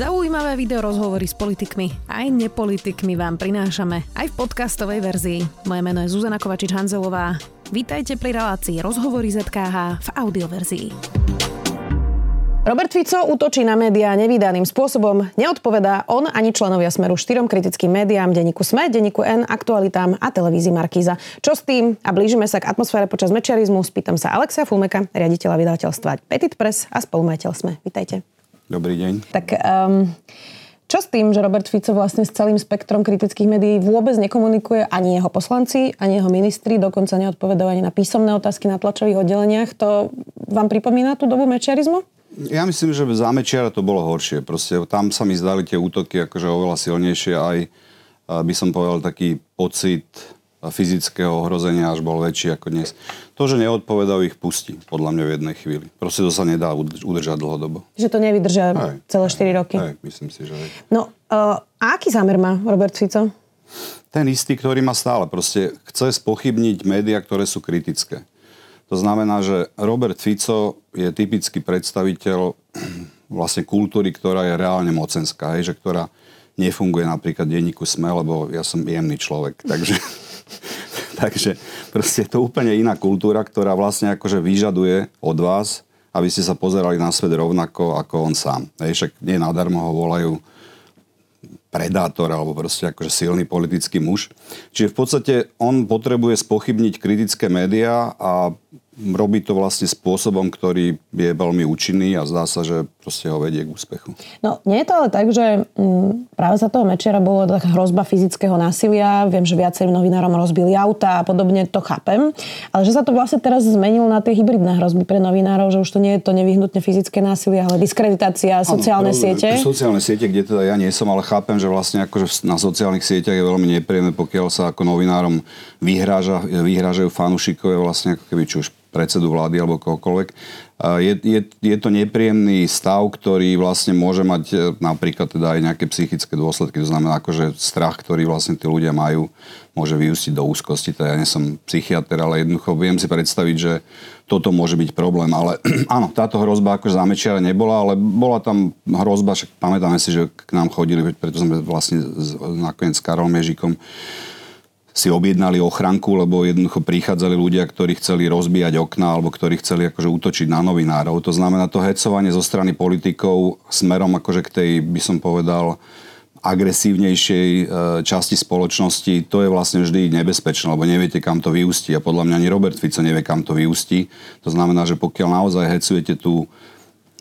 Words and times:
Zaujímavé 0.00 0.56
video 0.56 0.80
rozhovory 0.80 1.28
s 1.28 1.36
politikmi 1.36 1.92
aj 2.08 2.32
nepolitikmi 2.32 3.20
vám 3.20 3.36
prinášame 3.36 4.00
aj 4.16 4.32
v 4.32 4.34
podcastovej 4.40 5.04
verzii. 5.04 5.40
Moje 5.68 5.82
meno 5.84 6.00
je 6.00 6.08
Zuzana 6.08 6.40
Kovačič-Hanzelová. 6.40 7.36
Vítajte 7.68 8.16
pri 8.16 8.32
relácii 8.32 8.80
Rozhovory 8.80 9.28
ZKH 9.28 10.00
v 10.00 10.08
audioverzii. 10.16 10.86
Robert 12.64 12.88
Fico 12.96 13.28
útočí 13.28 13.60
na 13.60 13.76
médiá 13.76 14.16
nevydaným 14.16 14.64
spôsobom. 14.64 15.36
Neodpovedá 15.36 16.08
on 16.08 16.24
ani 16.32 16.56
členovia 16.56 16.88
Smeru 16.88 17.20
štyrom 17.20 17.44
kritickým 17.44 17.92
médiám, 17.92 18.32
denníku 18.32 18.64
SME, 18.64 18.88
denníku 18.88 19.20
N, 19.20 19.44
aktualitám 19.44 20.16
a 20.16 20.32
televízii 20.32 20.72
Markíza. 20.72 21.20
Čo 21.44 21.52
s 21.52 21.60
tým? 21.60 22.00
A 22.00 22.16
blížime 22.16 22.48
sa 22.48 22.56
k 22.56 22.72
atmosfére 22.72 23.04
počas 23.04 23.28
mečiarizmu. 23.36 23.84
Spýtam 23.84 24.16
sa 24.16 24.32
Alexia 24.32 24.64
Fulmeka, 24.64 25.12
riaditeľa 25.12 25.60
vydavateľstva 25.60 26.24
Petit 26.24 26.56
Press 26.56 26.88
a 26.88 27.04
spolumajiteľ 27.04 27.52
SME. 27.52 27.76
Vítajte. 27.84 28.39
Dobrý 28.70 28.94
deň. 28.94 29.34
Tak 29.34 29.46
um, 29.58 30.06
čo 30.86 31.02
s 31.02 31.10
tým, 31.10 31.34
že 31.34 31.42
Robert 31.42 31.66
Fico 31.66 31.90
vlastne 31.90 32.22
s 32.22 32.30
celým 32.30 32.54
spektrom 32.54 33.02
kritických 33.02 33.50
médií 33.50 33.82
vôbec 33.82 34.14
nekomunikuje 34.14 34.86
ani 34.86 35.18
jeho 35.18 35.26
poslanci, 35.26 35.90
ani 35.98 36.22
jeho 36.22 36.30
ministri, 36.30 36.78
dokonca 36.78 37.18
neodpovedajú 37.18 37.66
ani 37.66 37.82
na 37.82 37.90
písomné 37.90 38.30
otázky 38.30 38.70
na 38.70 38.78
tlačových 38.78 39.26
oddeleniach. 39.26 39.74
To 39.82 40.14
vám 40.46 40.70
pripomína 40.70 41.18
tú 41.18 41.26
dobu 41.26 41.50
mečiarizmu? 41.50 42.06
Ja 42.46 42.62
myslím, 42.62 42.94
že 42.94 43.10
za 43.10 43.34
Mečiara 43.34 43.74
to 43.74 43.82
bolo 43.82 44.06
horšie. 44.06 44.46
Proste 44.46 44.78
tam 44.86 45.10
sa 45.10 45.26
mi 45.26 45.34
zdali 45.34 45.66
tie 45.66 45.74
útoky 45.74 46.30
akože 46.30 46.46
oveľa 46.46 46.78
silnejšie. 46.78 47.34
Aj 47.34 47.58
by 48.30 48.54
som 48.54 48.70
povedal 48.70 49.02
taký 49.02 49.42
pocit 49.58 50.06
fyzického 50.68 51.32
ohrozenia 51.32 51.88
až 51.88 52.04
bol 52.04 52.20
väčší 52.20 52.52
ako 52.52 52.68
dnes. 52.68 52.92
To, 53.40 53.48
že 53.48 53.56
neodpovedajú, 53.56 54.28
ich 54.28 54.36
pustí, 54.36 54.76
podľa 54.92 55.16
mňa 55.16 55.24
v 55.24 55.32
jednej 55.40 55.54
chvíli. 55.56 55.86
Proste 55.96 56.20
to 56.20 56.28
sa 56.28 56.44
nedá 56.44 56.76
udržať 56.76 57.40
dlhodobo. 57.40 57.88
Že 57.96 58.12
to 58.12 58.18
nevydržia 58.20 58.76
aj, 58.76 59.00
celé 59.08 59.26
4 59.32 59.60
roky? 59.64 59.76
Aj, 59.80 59.96
myslím 60.04 60.28
si, 60.28 60.44
že 60.44 60.52
aj. 60.52 60.68
No, 60.92 61.08
uh, 61.32 61.64
a 61.64 61.96
aký 61.96 62.12
zámer 62.12 62.36
má 62.36 62.60
Robert 62.60 62.92
Fico? 62.92 63.32
Ten 64.12 64.28
istý, 64.28 64.60
ktorý 64.60 64.84
má 64.84 64.92
stále. 64.92 65.24
Proste 65.24 65.72
chce 65.88 66.20
spochybniť 66.20 66.84
médiá, 66.84 67.24
ktoré 67.24 67.48
sú 67.48 67.64
kritické. 67.64 68.28
To 68.92 68.98
znamená, 68.98 69.40
že 69.40 69.70
Robert 69.80 70.18
Fico 70.20 70.82
je 70.92 71.08
typický 71.14 71.64
predstaviteľ 71.64 72.52
vlastne 73.32 73.64
kultúry, 73.64 74.12
ktorá 74.12 74.44
je 74.44 74.54
reálne 74.60 74.92
mocenská, 74.92 75.56
hej, 75.56 75.72
že 75.72 75.74
ktorá 75.78 76.12
nefunguje 76.60 77.06
napríklad 77.08 77.48
denníku 77.48 77.88
SME, 77.88 78.12
lebo 78.12 78.50
ja 78.52 78.60
som 78.60 78.84
jemný 78.84 79.16
človek, 79.16 79.64
takže, 79.64 79.96
takže 81.20 81.60
proste 81.92 82.24
je 82.24 82.32
to 82.32 82.40
úplne 82.40 82.72
iná 82.72 82.96
kultúra, 82.96 83.44
ktorá 83.44 83.76
vlastne 83.76 84.16
akože 84.16 84.40
vyžaduje 84.40 85.12
od 85.20 85.38
vás, 85.38 85.84
aby 86.10 86.26
ste 86.26 86.42
sa 86.42 86.58
pozerali 86.58 86.98
na 86.98 87.12
svet 87.14 87.30
rovnako 87.36 88.00
ako 88.00 88.32
on 88.32 88.34
sám. 88.34 88.66
Hej, 88.82 88.96
však 88.96 89.10
nie 89.22 89.38
nadarmo 89.38 89.78
ho 89.78 89.92
volajú 89.94 90.32
predátor 91.70 92.34
alebo 92.34 92.50
proste 92.50 92.90
akože 92.90 93.10
silný 93.14 93.46
politický 93.46 94.02
muž. 94.02 94.28
Čiže 94.74 94.90
v 94.90 94.96
podstate 94.96 95.34
on 95.56 95.86
potrebuje 95.86 96.42
spochybniť 96.42 96.98
kritické 96.98 97.46
médiá 97.46 98.10
a 98.18 98.50
robí 99.16 99.40
to 99.40 99.56
vlastne 99.56 99.88
spôsobom, 99.88 100.52
ktorý 100.52 101.00
je 101.12 101.30
veľmi 101.32 101.64
účinný 101.64 102.14
a 102.20 102.28
zdá 102.28 102.44
sa, 102.44 102.60
že 102.60 102.84
proste 103.00 103.32
ho 103.32 103.40
vedie 103.40 103.64
k 103.64 103.72
úspechu. 103.72 104.12
No, 104.44 104.60
nie 104.68 104.84
je 104.84 104.86
to 104.86 104.94
ale 105.00 105.08
tak, 105.08 105.32
že 105.32 105.64
m, 105.74 105.80
mm, 105.80 106.36
práve 106.36 106.56
za 106.60 106.68
toho 106.68 106.84
Mečera 106.84 107.18
bolo 107.18 107.48
taká 107.48 107.72
hrozba 107.72 108.04
fyzického 108.04 108.54
násilia. 108.60 109.24
Viem, 109.32 109.48
že 109.48 109.56
viacerým 109.56 109.92
novinárom 109.92 110.32
rozbili 110.36 110.76
auta 110.76 111.20
a 111.20 111.26
podobne, 111.26 111.64
to 111.64 111.80
chápem. 111.80 112.30
Ale 112.70 112.82
že 112.84 112.92
sa 112.92 113.00
to 113.00 113.16
vlastne 113.16 113.40
teraz 113.40 113.64
zmenilo 113.64 114.06
na 114.06 114.20
tie 114.20 114.36
hybridné 114.36 114.76
hrozby 114.76 115.08
pre 115.08 115.18
novinárov, 115.18 115.72
že 115.72 115.80
už 115.80 115.88
to 115.88 115.98
nie 115.98 116.18
je 116.18 116.20
to 116.22 116.36
nevyhnutne 116.36 116.80
fyzické 116.84 117.24
násilie, 117.24 117.64
ale 117.64 117.80
diskreditácia, 117.80 118.60
sociálne 118.62 119.16
ano, 119.16 119.20
siete. 119.20 119.56
Sociálne 119.56 120.04
siete, 120.04 120.28
kde 120.28 120.44
teda 120.44 120.62
ja 120.68 120.76
nie 120.76 120.92
som, 120.92 121.08
ale 121.08 121.24
chápem, 121.24 121.56
že 121.56 121.66
vlastne 121.66 122.04
akože 122.04 122.44
na 122.44 122.60
sociálnych 122.60 123.04
sieťach 123.04 123.36
je 123.36 123.44
veľmi 123.44 123.80
nepríjemné, 123.80 124.12
pokiaľ 124.12 124.46
sa 124.52 124.70
ako 124.70 124.84
novinárom 124.84 125.40
vyhráža, 125.80 126.44
vyhrážajú 126.44 127.08
fanúšikové 127.08 127.80
vlastne 127.80 128.18
ako 128.18 128.24
keby 128.28 128.44
či 128.44 128.56
už 128.66 128.68
predsedu 128.90 129.30
vlády 129.30 129.62
alebo 129.62 129.78
kohokoľvek. 129.78 130.28
Je, 130.80 131.12
je, 131.20 131.40
je 131.44 131.76
to 131.76 131.92
nepríjemný 131.92 132.64
stav, 132.64 133.04
ktorý 133.12 133.60
vlastne 133.60 133.92
môže 133.92 134.24
mať 134.24 134.44
e, 134.48 134.56
napríklad 134.80 135.28
teda 135.28 135.52
aj 135.52 135.60
nejaké 135.60 135.84
psychické 135.92 136.32
dôsledky. 136.40 136.80
To 136.80 136.88
znamená, 136.88 137.20
akože 137.20 137.52
strach, 137.60 138.00
ktorý 138.00 138.24
vlastne 138.24 138.56
tí 138.56 138.64
ľudia 138.64 138.88
majú, 138.88 139.28
môže 139.76 139.92
vyústiť 139.92 140.32
do 140.32 140.40
úzkosti. 140.48 140.96
Teda 140.96 141.12
ja 141.12 141.20
nie 141.20 141.28
som 141.28 141.60
psychiatr, 141.68 142.16
ale 142.16 142.40
jednoducho 142.40 142.72
viem 142.80 142.96
si 142.96 143.04
predstaviť, 143.12 143.56
že 143.60 143.72
toto 144.24 144.56
môže 144.56 144.80
byť 144.80 144.96
problém. 144.96 145.28
Ale 145.36 145.60
áno, 146.00 146.08
táto 146.16 146.40
hrozba 146.40 146.80
akože 146.80 146.96
zamečiara 146.96 147.44
nebola, 147.44 147.84
ale 147.84 147.92
bola 148.00 148.40
tam 148.40 148.72
hrozba, 148.88 149.36
však 149.36 149.60
pamätáme 149.60 150.00
si, 150.00 150.16
že 150.16 150.32
k 150.32 150.50
nám 150.56 150.72
chodili, 150.72 151.04
preto 151.12 151.44
sme 151.44 151.60
vlastne 151.60 152.00
nakoniec 152.56 152.96
s 152.96 153.04
Karolom 153.04 153.36
Ježikom 153.36 153.76
si 155.00 155.08
objednali 155.08 155.56
ochranku, 155.64 156.12
lebo 156.12 156.44
jednoducho 156.44 156.84
prichádzali 156.84 157.32
ľudia, 157.32 157.64
ktorí 157.64 157.96
chceli 157.96 158.28
rozbíjať 158.28 158.76
okna 158.76 159.16
alebo 159.16 159.32
ktorí 159.32 159.56
chceli 159.64 159.88
akože 159.88 160.12
útočiť 160.12 160.46
na 160.52 160.60
novinárov. 160.60 161.24
To 161.24 161.32
znamená 161.32 161.72
to 161.72 161.80
hecovanie 161.80 162.28
zo 162.28 162.44
strany 162.44 162.76
politikov 162.76 163.56
smerom 163.72 164.12
akože 164.20 164.44
k 164.44 164.50
tej, 164.52 164.70
by 164.84 165.00
som 165.00 165.16
povedal, 165.16 165.80
agresívnejšej 166.40 167.48
e, 167.48 167.64
časti 168.04 168.36
spoločnosti, 168.36 169.28
to 169.28 169.44
je 169.44 169.48
vlastne 169.52 169.84
vždy 169.84 170.08
nebezpečné, 170.08 170.72
lebo 170.72 170.88
neviete, 170.88 171.20
kam 171.20 171.40
to 171.40 171.52
vyústi. 171.52 171.92
A 171.92 172.00
podľa 172.00 172.28
mňa 172.28 172.34
ani 172.40 172.48
Robert 172.48 172.76
Fico 172.80 173.04
nevie, 173.04 173.20
kam 173.20 173.44
to 173.44 173.52
vyústi. 173.52 174.08
To 174.44 174.48
znamená, 174.48 174.88
že 174.88 174.96
pokiaľ 174.96 175.28
naozaj 175.28 175.80
hecujete 175.80 176.16
tú 176.16 176.48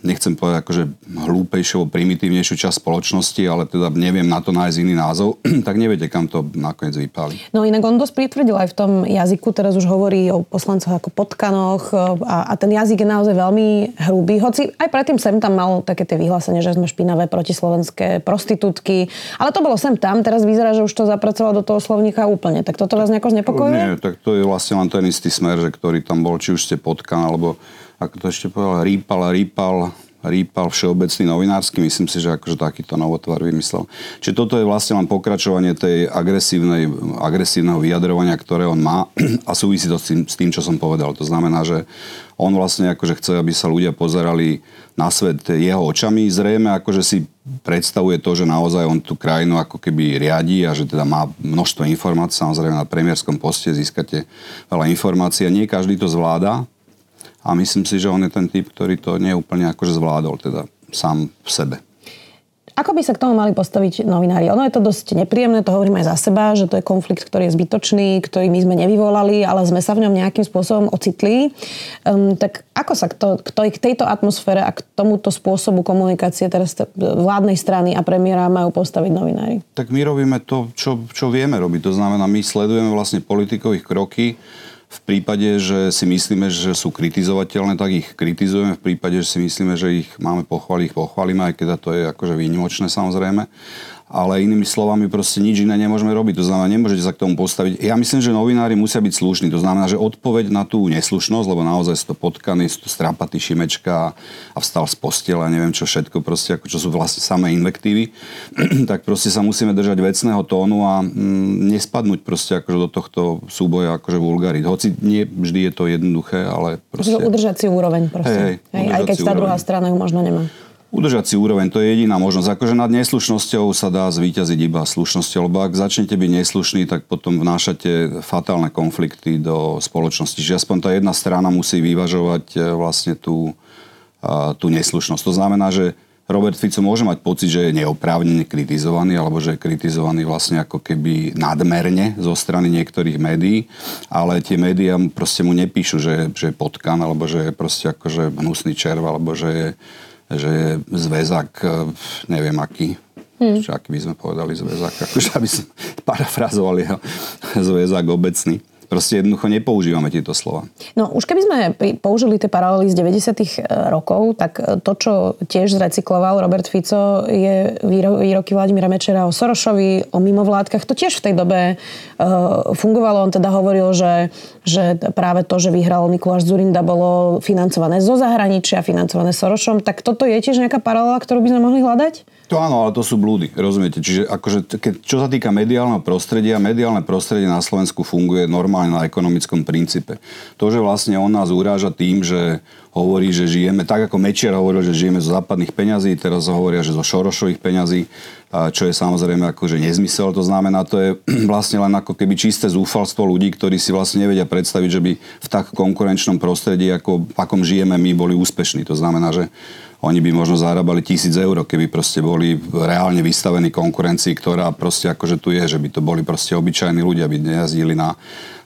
nechcem 0.01 0.33
povedať 0.35 0.63
akože 0.63 0.83
hlúpejšiu, 1.05 1.87
primitívnejšiu 1.91 2.55
časť 2.55 2.79
spoločnosti, 2.79 3.41
ale 3.45 3.67
teda 3.67 3.91
neviem 3.93 4.25
na 4.25 4.39
to 4.39 4.55
nájsť 4.55 4.77
iný 4.81 4.95
názov, 4.95 5.41
tak 5.67 5.75
neviete, 5.75 6.07
kam 6.07 6.27
to 6.31 6.45
nakoniec 6.55 6.95
vypáli. 6.95 7.39
No 7.51 7.67
inak 7.67 7.83
on 7.83 7.99
dosť 7.99 8.15
pritvrdil 8.15 8.55
aj 8.55 8.71
v 8.71 8.75
tom 8.75 8.91
jazyku, 9.03 9.51
teraz 9.51 9.75
už 9.75 9.85
hovorí 9.87 10.31
o 10.31 10.45
poslancoch 10.45 10.99
ako 10.99 11.09
potkanoch 11.11 11.91
a, 12.23 12.49
a 12.49 12.53
ten 12.55 12.71
jazyk 12.71 13.03
je 13.03 13.07
naozaj 13.07 13.35
veľmi 13.35 13.97
hrubý, 14.09 14.39
hoci 14.39 14.71
aj 14.79 14.89
predtým 14.91 15.19
sem 15.19 15.37
tam 15.37 15.55
mal 15.55 15.83
také 15.83 16.07
tie 16.07 16.15
vyhlásenie, 16.15 16.63
že 16.63 16.75
sme 16.75 16.87
špinavé 16.87 17.27
protislovenské 17.27 18.23
prostitútky, 18.23 19.11
ale 19.37 19.51
to 19.51 19.59
bolo 19.63 19.75
sem 19.75 19.95
tam, 19.99 20.23
teraz 20.23 20.47
vyzerá, 20.47 20.71
že 20.75 20.85
už 20.85 20.93
to 20.93 21.09
zapracoval 21.09 21.51
do 21.55 21.63
toho 21.63 21.79
slovníka 21.83 22.25
úplne. 22.29 22.63
Tak 22.63 22.79
toto 22.79 22.95
vás 22.95 23.11
nejako 23.11 23.35
znepokojuje? 23.35 23.75
Nie, 23.75 23.95
tak 23.99 24.21
to 24.21 24.35
je 24.35 24.43
vlastne 24.43 24.79
len 24.79 24.89
ten 24.91 25.03
istý 25.07 25.27
smer, 25.31 25.59
že 25.59 25.69
ktorý 25.73 26.03
tam 26.03 26.23
bol, 26.23 26.39
či 26.39 26.55
už 26.55 26.61
ste 26.65 26.75
potkan, 26.79 27.25
alebo 27.25 27.59
ako 27.99 28.15
to 28.15 28.25
ešte 28.31 28.47
povedal, 28.47 28.87
rýpal 28.87 29.27
rýpal, 29.35 29.75
rýpal 30.23 30.67
všeobecný 30.71 31.23
novinársky, 31.27 31.83
myslím 31.83 32.07
si, 32.07 32.23
že 32.23 32.31
akože 32.31 32.55
takýto 32.55 32.95
novotvar 32.95 33.43
vymyslel. 33.43 33.87
Čiže 34.23 34.35
toto 34.35 34.55
je 34.55 34.67
vlastne 34.67 34.99
len 34.99 35.07
pokračovanie 35.07 35.75
tej 35.75 36.07
agresívnej, 36.07 36.87
agresívneho 37.19 37.79
vyjadrovania, 37.79 38.35
ktoré 38.39 38.67
on 38.67 38.79
má 38.79 39.07
a 39.49 39.51
súvisí 39.51 39.91
to 39.91 39.99
s 39.99 40.11
tým, 40.11 40.23
s 40.27 40.35
tým, 40.39 40.51
čo 40.51 40.63
som 40.63 40.79
povedal. 40.79 41.11
To 41.15 41.27
znamená, 41.27 41.67
že 41.67 41.83
on 42.39 42.55
vlastne 42.55 42.87
akože 42.95 43.19
chce, 43.19 43.31
aby 43.35 43.51
sa 43.51 43.67
ľudia 43.67 43.91
pozerali 43.91 44.63
na 44.95 45.11
svet 45.11 45.43
jeho 45.43 45.83
očami. 45.83 46.31
Zrejme 46.31 46.71
akože 46.79 47.03
si 47.03 47.17
predstavuje 47.67 48.19
to, 48.23 48.31
že 48.31 48.47
naozaj 48.47 48.87
on 48.87 49.03
tú 49.03 49.19
krajinu 49.19 49.59
ako 49.59 49.75
keby 49.75 50.19
riadí 50.19 50.63
a 50.63 50.71
že 50.71 50.87
teda 50.87 51.03
má 51.03 51.27
množstvo 51.39 51.83
informácií. 51.83 52.43
Samozrejme 52.43 52.79
na 52.79 52.87
premiérskom 52.87 53.35
poste 53.35 53.75
získate 53.75 54.23
veľa 54.71 54.87
informácií 54.87 55.47
a 55.47 55.51
nie 55.51 55.67
každý 55.67 55.99
to 55.99 56.07
zvláda 56.07 56.63
a 57.43 57.55
myslím 57.55 57.87
si, 57.87 57.99
že 57.99 58.11
on 58.11 58.23
je 58.25 58.31
ten 58.31 58.51
typ, 58.51 58.67
ktorý 58.71 58.99
to 58.99 59.15
neúplne 59.15 59.69
akože 59.71 59.95
zvládol 59.95 60.35
teda 60.39 60.61
sám 60.91 61.31
v 61.43 61.49
sebe. 61.49 61.77
Ako 62.79 62.95
by 62.95 63.03
sa 63.03 63.11
k 63.11 63.19
tomu 63.19 63.35
mali 63.35 63.51
postaviť 63.51 64.07
novinári? 64.07 64.47
Ono 64.55 64.63
je 64.63 64.71
to 64.71 64.79
dosť 64.79 65.11
nepríjemné, 65.19 65.67
to 65.67 65.75
hovorím 65.75 65.99
aj 65.99 66.15
za 66.15 66.31
seba, 66.31 66.55
že 66.55 66.63
to 66.63 66.79
je 66.79 66.87
konflikt, 66.87 67.27
ktorý 67.27 67.51
je 67.51 67.55
zbytočný, 67.59 68.23
ktorý 68.23 68.47
my 68.47 68.59
sme 68.63 68.75
nevyvolali, 68.79 69.43
ale 69.43 69.67
sme 69.67 69.83
sa 69.83 69.91
v 69.99 70.07
ňom 70.07 70.15
nejakým 70.15 70.47
spôsobom 70.47 70.87
ocitli. 70.87 71.51
Um, 72.07 72.39
tak 72.39 72.63
ako 72.71 72.93
sa 72.95 73.11
k, 73.11 73.19
to, 73.19 73.27
k, 73.43 73.51
to, 73.51 73.61
k 73.67 73.83
tejto 73.83 74.07
atmosfére 74.07 74.63
a 74.63 74.71
k 74.71 74.79
tomuto 74.95 75.27
spôsobu 75.27 75.83
komunikácie 75.83 76.47
teraz 76.47 76.71
vládnej 76.95 77.59
strany 77.59 77.99
a 77.99 77.99
premiéra 77.99 78.47
majú 78.47 78.71
postaviť 78.71 79.11
novinári? 79.11 79.59
Tak 79.75 79.91
my 79.91 79.99
robíme 79.99 80.39
to, 80.47 80.71
čo, 80.71 81.03
čo 81.11 81.27
vieme 81.27 81.59
robiť. 81.59 81.83
To 81.83 81.91
znamená, 81.91 82.31
my 82.31 82.39
sledujeme 82.39 82.95
vlastne 82.95 83.19
politikových 83.19 83.83
kroky, 83.83 84.39
v 84.89 84.99
prípade, 85.05 85.61
že 85.61 85.93
si 85.93 86.09
myslíme, 86.09 86.49
že 86.49 86.73
sú 86.73 86.89
kritizovateľné, 86.89 87.77
tak 87.77 87.93
ich 87.93 88.09
kritizujeme. 88.17 88.73
V 88.73 88.93
prípade, 88.93 89.21
že 89.21 89.37
si 89.37 89.39
myslíme, 89.39 89.77
že 89.77 90.01
ich 90.01 90.09
máme 90.17 90.41
pochváliť, 90.49 90.89
ich 90.89 90.97
pochválime, 90.97 91.45
aj 91.45 91.53
keď 91.61 91.67
to 91.77 91.89
je 91.93 92.03
akože 92.09 92.33
výnimočné 92.33 92.89
samozrejme 92.89 93.45
ale 94.09 94.41
inými 94.41 94.65
slovami 94.65 95.05
proste 95.05 95.37
nič 95.37 95.61
iné 95.61 95.77
nemôžeme 95.77 96.09
robiť. 96.09 96.41
To 96.41 96.45
znamená, 96.49 96.65
nemôžete 96.65 97.05
sa 97.05 97.13
k 97.13 97.21
tomu 97.21 97.37
postaviť. 97.37 97.77
Ja 97.77 97.93
myslím, 97.93 98.25
že 98.25 98.33
novinári 98.33 98.73
musia 98.73 98.97
byť 98.97 99.13
slušní. 99.13 99.47
To 99.53 99.61
znamená, 99.61 99.85
že 99.85 100.01
odpoveď 100.01 100.49
na 100.49 100.65
tú 100.65 100.89
neslušnosť, 100.89 101.45
lebo 101.45 101.61
naozaj 101.61 101.93
sú 101.93 102.05
to 102.11 102.15
potkaní, 102.17 102.65
sú 102.65 102.83
to 102.85 102.89
strapatý 102.89 103.37
šimečka 103.37 104.17
a 104.53 104.57
vstal 104.57 104.89
z 104.89 104.97
postela, 104.97 105.45
neviem 105.45 105.69
čo 105.69 105.85
všetko, 105.85 106.25
proste, 106.25 106.57
ako 106.57 106.65
čo 106.65 106.81
sú 106.81 106.89
vlastne 106.89 107.21
samé 107.21 107.53
invektívy, 107.53 108.09
tak 108.89 109.05
proste 109.05 109.29
sa 109.29 109.45
musíme 109.45 109.77
držať 109.77 110.01
vecného 110.01 110.41
tónu 110.41 110.89
a 110.89 111.05
mm, 111.05 111.69
nespadnúť 111.77 112.25
proste 112.25 112.57
akože 112.57 112.77
do 112.81 112.89
tohto 112.89 113.21
súboja 113.45 114.01
akože 114.01 114.17
vulgarit. 114.17 114.65
Hoci 114.65 114.97
nie 115.05 115.29
vždy 115.29 115.69
je 115.69 115.71
to 115.71 115.85
jednoduché, 115.85 116.49
ale 116.49 116.81
proste... 116.89 117.13
Udržať 117.13 117.61
si 117.61 117.67
úroveň 117.69 118.09
proste. 118.09 118.33
Hej, 118.33 118.55
hej, 118.73 118.73
hej, 118.73 118.87
aj 118.89 119.01
keď 119.05 119.17
tá 119.21 119.33
druhá 119.37 119.57
strana 119.61 119.93
ju 119.93 119.95
možno 120.01 120.25
nemá. 120.25 120.49
Udržať 120.89 121.29
si 121.29 121.35
úroveň, 121.37 121.69
to 121.69 121.85
je 121.85 121.93
jediná 121.93 122.17
možnosť. 122.17 122.57
Akože 122.57 122.73
nad 122.73 122.89
neslušnosťou 122.89 123.69
sa 123.77 123.93
dá 123.93 124.09
zvíťaziť 124.09 124.59
iba 124.65 124.81
slušnosťou, 124.81 125.45
lebo 125.45 125.61
ak 125.61 125.77
začnete 125.77 126.17
byť 126.17 126.31
neslušný, 126.41 126.89
tak 126.89 127.05
potom 127.05 127.37
vnášate 127.37 128.25
fatálne 128.25 128.73
konflikty 128.73 129.37
do 129.37 129.77
spoločnosti. 129.77 130.41
Čiže 130.41 130.65
aspoň 130.65 130.77
tá 130.81 130.89
jedna 130.97 131.13
strana 131.13 131.53
musí 131.53 131.77
vyvažovať 131.77 132.57
e, 132.57 132.59
vlastne 132.73 133.13
tú, 133.13 133.53
tú 134.57 134.67
neslušnosť. 134.73 135.23
To 135.23 135.33
znamená, 135.37 135.69
že 135.69 135.93
Robert 136.29 136.53
Fico 136.53 136.77
môže 136.85 137.01
mať 137.01 137.25
pocit, 137.25 137.49
že 137.49 137.69
je 137.69 137.77
neoprávnene 137.81 138.45
kritizovaný, 138.45 139.17
alebo 139.17 139.41
že 139.41 139.57
je 139.57 139.63
kritizovaný 139.65 140.29
vlastne 140.29 140.61
ako 140.61 140.77
keby 140.77 141.33
nadmerne 141.33 142.13
zo 142.21 142.37
strany 142.37 142.69
niektorých 142.69 143.17
médií, 143.17 143.65
ale 144.13 144.37
tie 144.45 144.53
médiá 144.53 144.93
proste 145.09 145.41
mu 145.41 145.57
nepíšu, 145.57 145.97
že, 145.97 146.29
že 146.37 146.53
je 146.53 146.53
potkan, 146.53 147.01
alebo 147.01 147.25
že 147.25 147.49
je 147.49 147.51
proste 147.53 147.89
akože 147.89 148.29
hnusný 148.29 148.77
červ, 148.77 149.01
alebo 149.09 149.33
že 149.33 149.49
je, 149.49 149.67
že 150.29 150.81
zväzak, 150.89 151.49
e, 151.65 151.89
neviem 152.29 152.57
aký, 152.61 152.97
Hmm. 153.39 153.63
Aký 153.71 153.95
by 153.95 153.99
sme 154.03 154.13
povedali 154.19 154.51
zväzak, 154.51 154.99
akože 154.99 155.29
aby 155.39 155.47
sme 155.47 155.71
parafrazovali 156.11 156.83
jeho 156.83 156.99
zväzak 157.55 158.03
obecný. 158.11 158.59
Proste 158.89 159.21
jednoducho 159.21 159.45
nepoužívame 159.53 160.09
tieto 160.09 160.33
slova. 160.33 160.65
No 160.97 161.13
už 161.13 161.29
keby 161.29 161.41
sme 161.45 161.57
použili 162.01 162.41
tie 162.41 162.49
paralely 162.49 162.89
z 162.89 162.97
90. 162.97 163.37
E, 163.37 163.45
rokov, 163.93 164.33
tak 164.41 164.57
e, 164.57 164.81
to, 164.81 164.91
čo 164.97 165.13
tiež 165.45 165.77
zrecykloval 165.77 166.41
Robert 166.41 166.65
Fico, 166.65 167.29
je 167.29 167.77
výroky 167.85 168.57
Vladimíra 168.57 168.89
Mečera 168.89 169.29
o 169.29 169.31
Sorošovi, 169.31 170.09
o 170.09 170.17
mimovládkach. 170.17 170.89
To 170.89 170.97
tiež 170.97 171.21
v 171.21 171.23
tej 171.29 171.33
dobe 171.37 171.59
uh, 171.77 172.73
fungovalo. 172.73 173.29
On 173.29 173.31
teda 173.31 173.53
hovoril, 173.53 173.93
že, 173.93 174.33
že 174.65 174.97
práve 175.13 175.45
to, 175.45 175.61
že 175.61 175.69
vyhral 175.69 176.09
Mikuláš 176.09 176.49
Zurinda, 176.49 176.81
bolo 176.81 177.37
financované 177.45 178.01
zo 178.01 178.17
zahraničia, 178.17 178.81
financované 178.81 179.37
Sorošom. 179.37 179.85
Tak 179.85 180.01
toto 180.01 180.25
je 180.25 180.41
tiež 180.41 180.57
nejaká 180.57 180.81
paralela, 180.81 181.21
ktorú 181.21 181.45
by 181.45 181.49
sme 181.53 181.61
mohli 181.61 181.79
hľadať? 181.85 182.38
To 182.49 182.57
áno, 182.57 182.81
ale 182.81 182.97
to 182.97 183.05
sú 183.05 183.13
blúdy, 183.13 183.53
rozumiete? 183.53 184.01
Čiže 184.01 184.25
akože, 184.25 184.81
keď, 184.81 184.93
čo 185.05 185.21
sa 185.21 185.29
týka 185.29 185.53
mediálneho 185.53 186.01
prostredia, 186.01 186.57
mediálne 186.57 187.05
prostredie 187.05 187.45
na 187.45 187.61
Slovensku 187.61 188.01
funguje 188.01 188.49
normálne 188.49 188.89
na 188.89 189.05
ekonomickom 189.05 189.61
princípe. 189.61 190.17
To, 190.57 190.73
že 190.73 190.81
vlastne 190.81 191.13
on 191.21 191.29
nás 191.29 191.53
uráža 191.53 191.93
tým, 191.93 192.25
že 192.25 192.57
hovorí, 192.89 193.29
že 193.29 193.45
žijeme, 193.45 193.85
tak 193.85 194.09
ako 194.09 194.17
Mečiar 194.17 194.57
hovoril, 194.57 194.81
že 194.81 194.97
žijeme 194.97 195.21
zo 195.21 195.29
západných 195.37 195.77
peňazí, 195.77 196.17
teraz 196.17 196.49
hovoria, 196.49 196.81
že 196.81 196.97
zo 196.97 197.05
Šorošových 197.05 197.61
peňazí, 197.61 198.09
čo 198.49 198.89
je 198.89 198.93
samozrejme 198.97 199.53
akože 199.53 199.77
nezmysel. 199.77 200.33
To 200.33 200.41
znamená, 200.41 200.81
to 200.89 200.97
je 200.97 201.09
vlastne 201.51 201.77
len 201.85 201.93
ako 201.93 202.17
keby 202.17 202.33
čisté 202.33 202.65
zúfalstvo 202.65 203.29
ľudí, 203.29 203.53
ktorí 203.53 203.77
si 203.77 203.93
vlastne 203.93 204.25
nevedia 204.25 204.49
predstaviť, 204.49 204.89
že 204.89 205.01
by 205.05 205.11
v 205.21 205.47
tak 205.53 205.69
konkurenčnom 205.69 206.41
prostredí, 206.41 206.89
ako 206.89 207.29
akom 207.37 207.61
žijeme 207.61 207.93
my, 207.93 208.17
boli 208.17 208.33
úspešní. 208.33 208.89
To 208.89 208.97
znamená, 208.97 209.29
že 209.29 209.53
oni 209.99 210.23
by 210.23 210.31
možno 210.31 210.55
zarábali 210.55 211.03
tisíc 211.03 211.35
eur, 211.35 211.67
keby 211.67 211.91
proste 211.91 212.23
boli 212.23 212.55
reálne 212.71 213.19
vystavení 213.19 213.67
konkurencii, 213.67 214.31
ktorá 214.31 214.71
proste 214.71 215.11
akože 215.11 215.35
tu 215.35 215.51
je, 215.51 215.59
že 215.59 215.75
by 215.75 215.91
to 215.91 215.99
boli 215.99 216.23
proste 216.23 216.55
obyčajní 216.55 217.03
ľudia, 217.03 217.27
by 217.27 217.35
nejazdili 217.35 217.99
na 217.99 218.15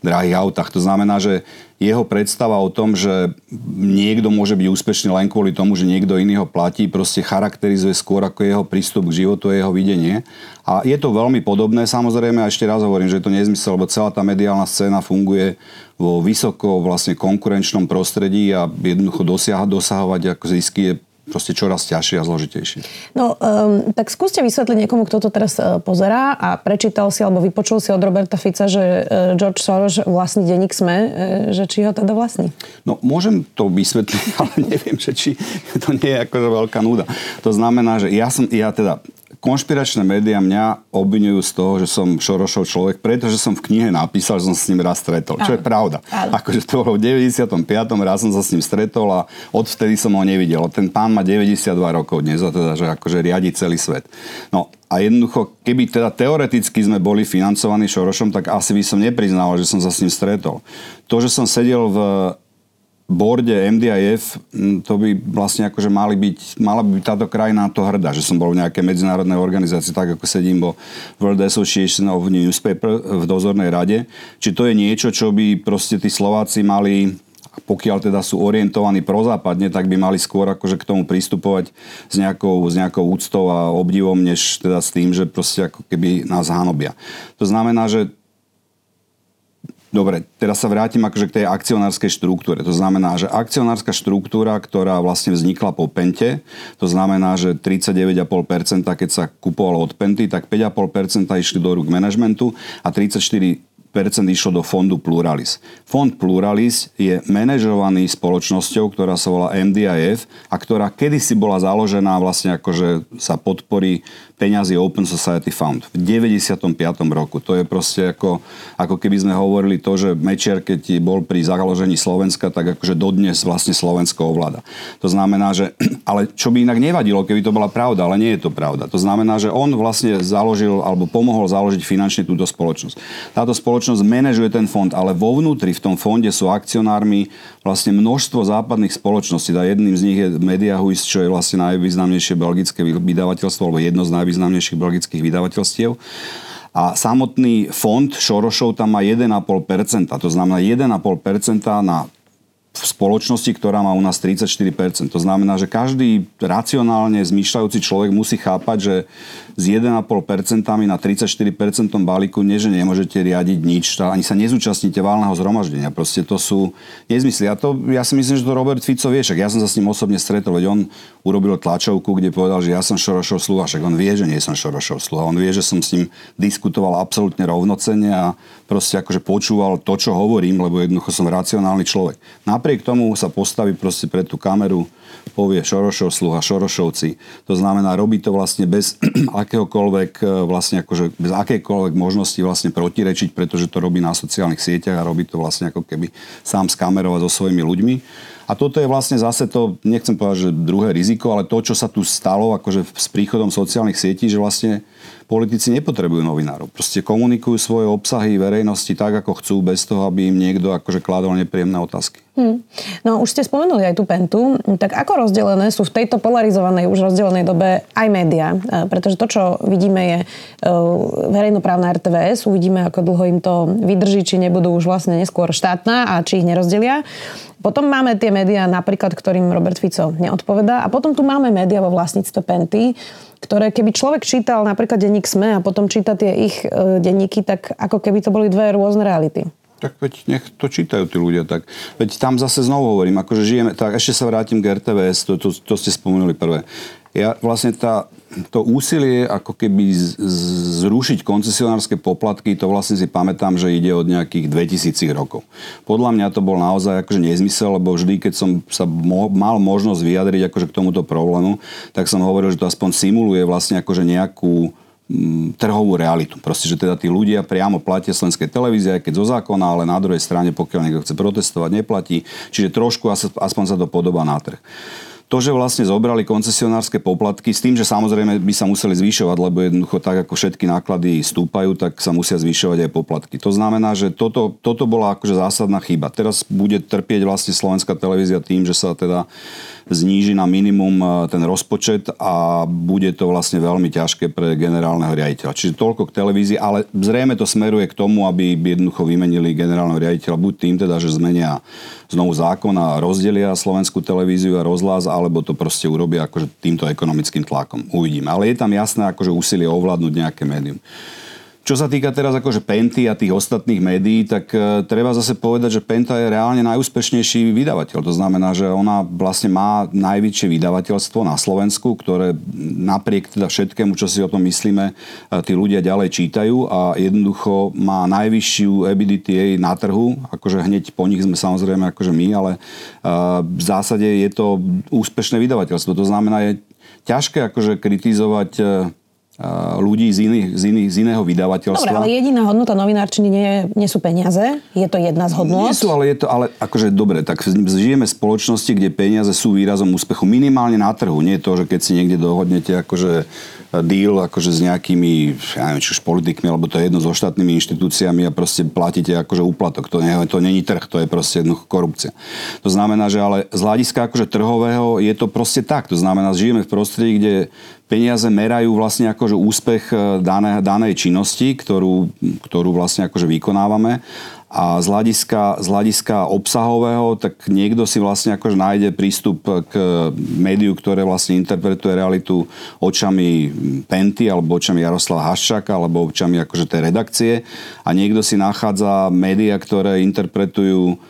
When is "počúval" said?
179.21-179.77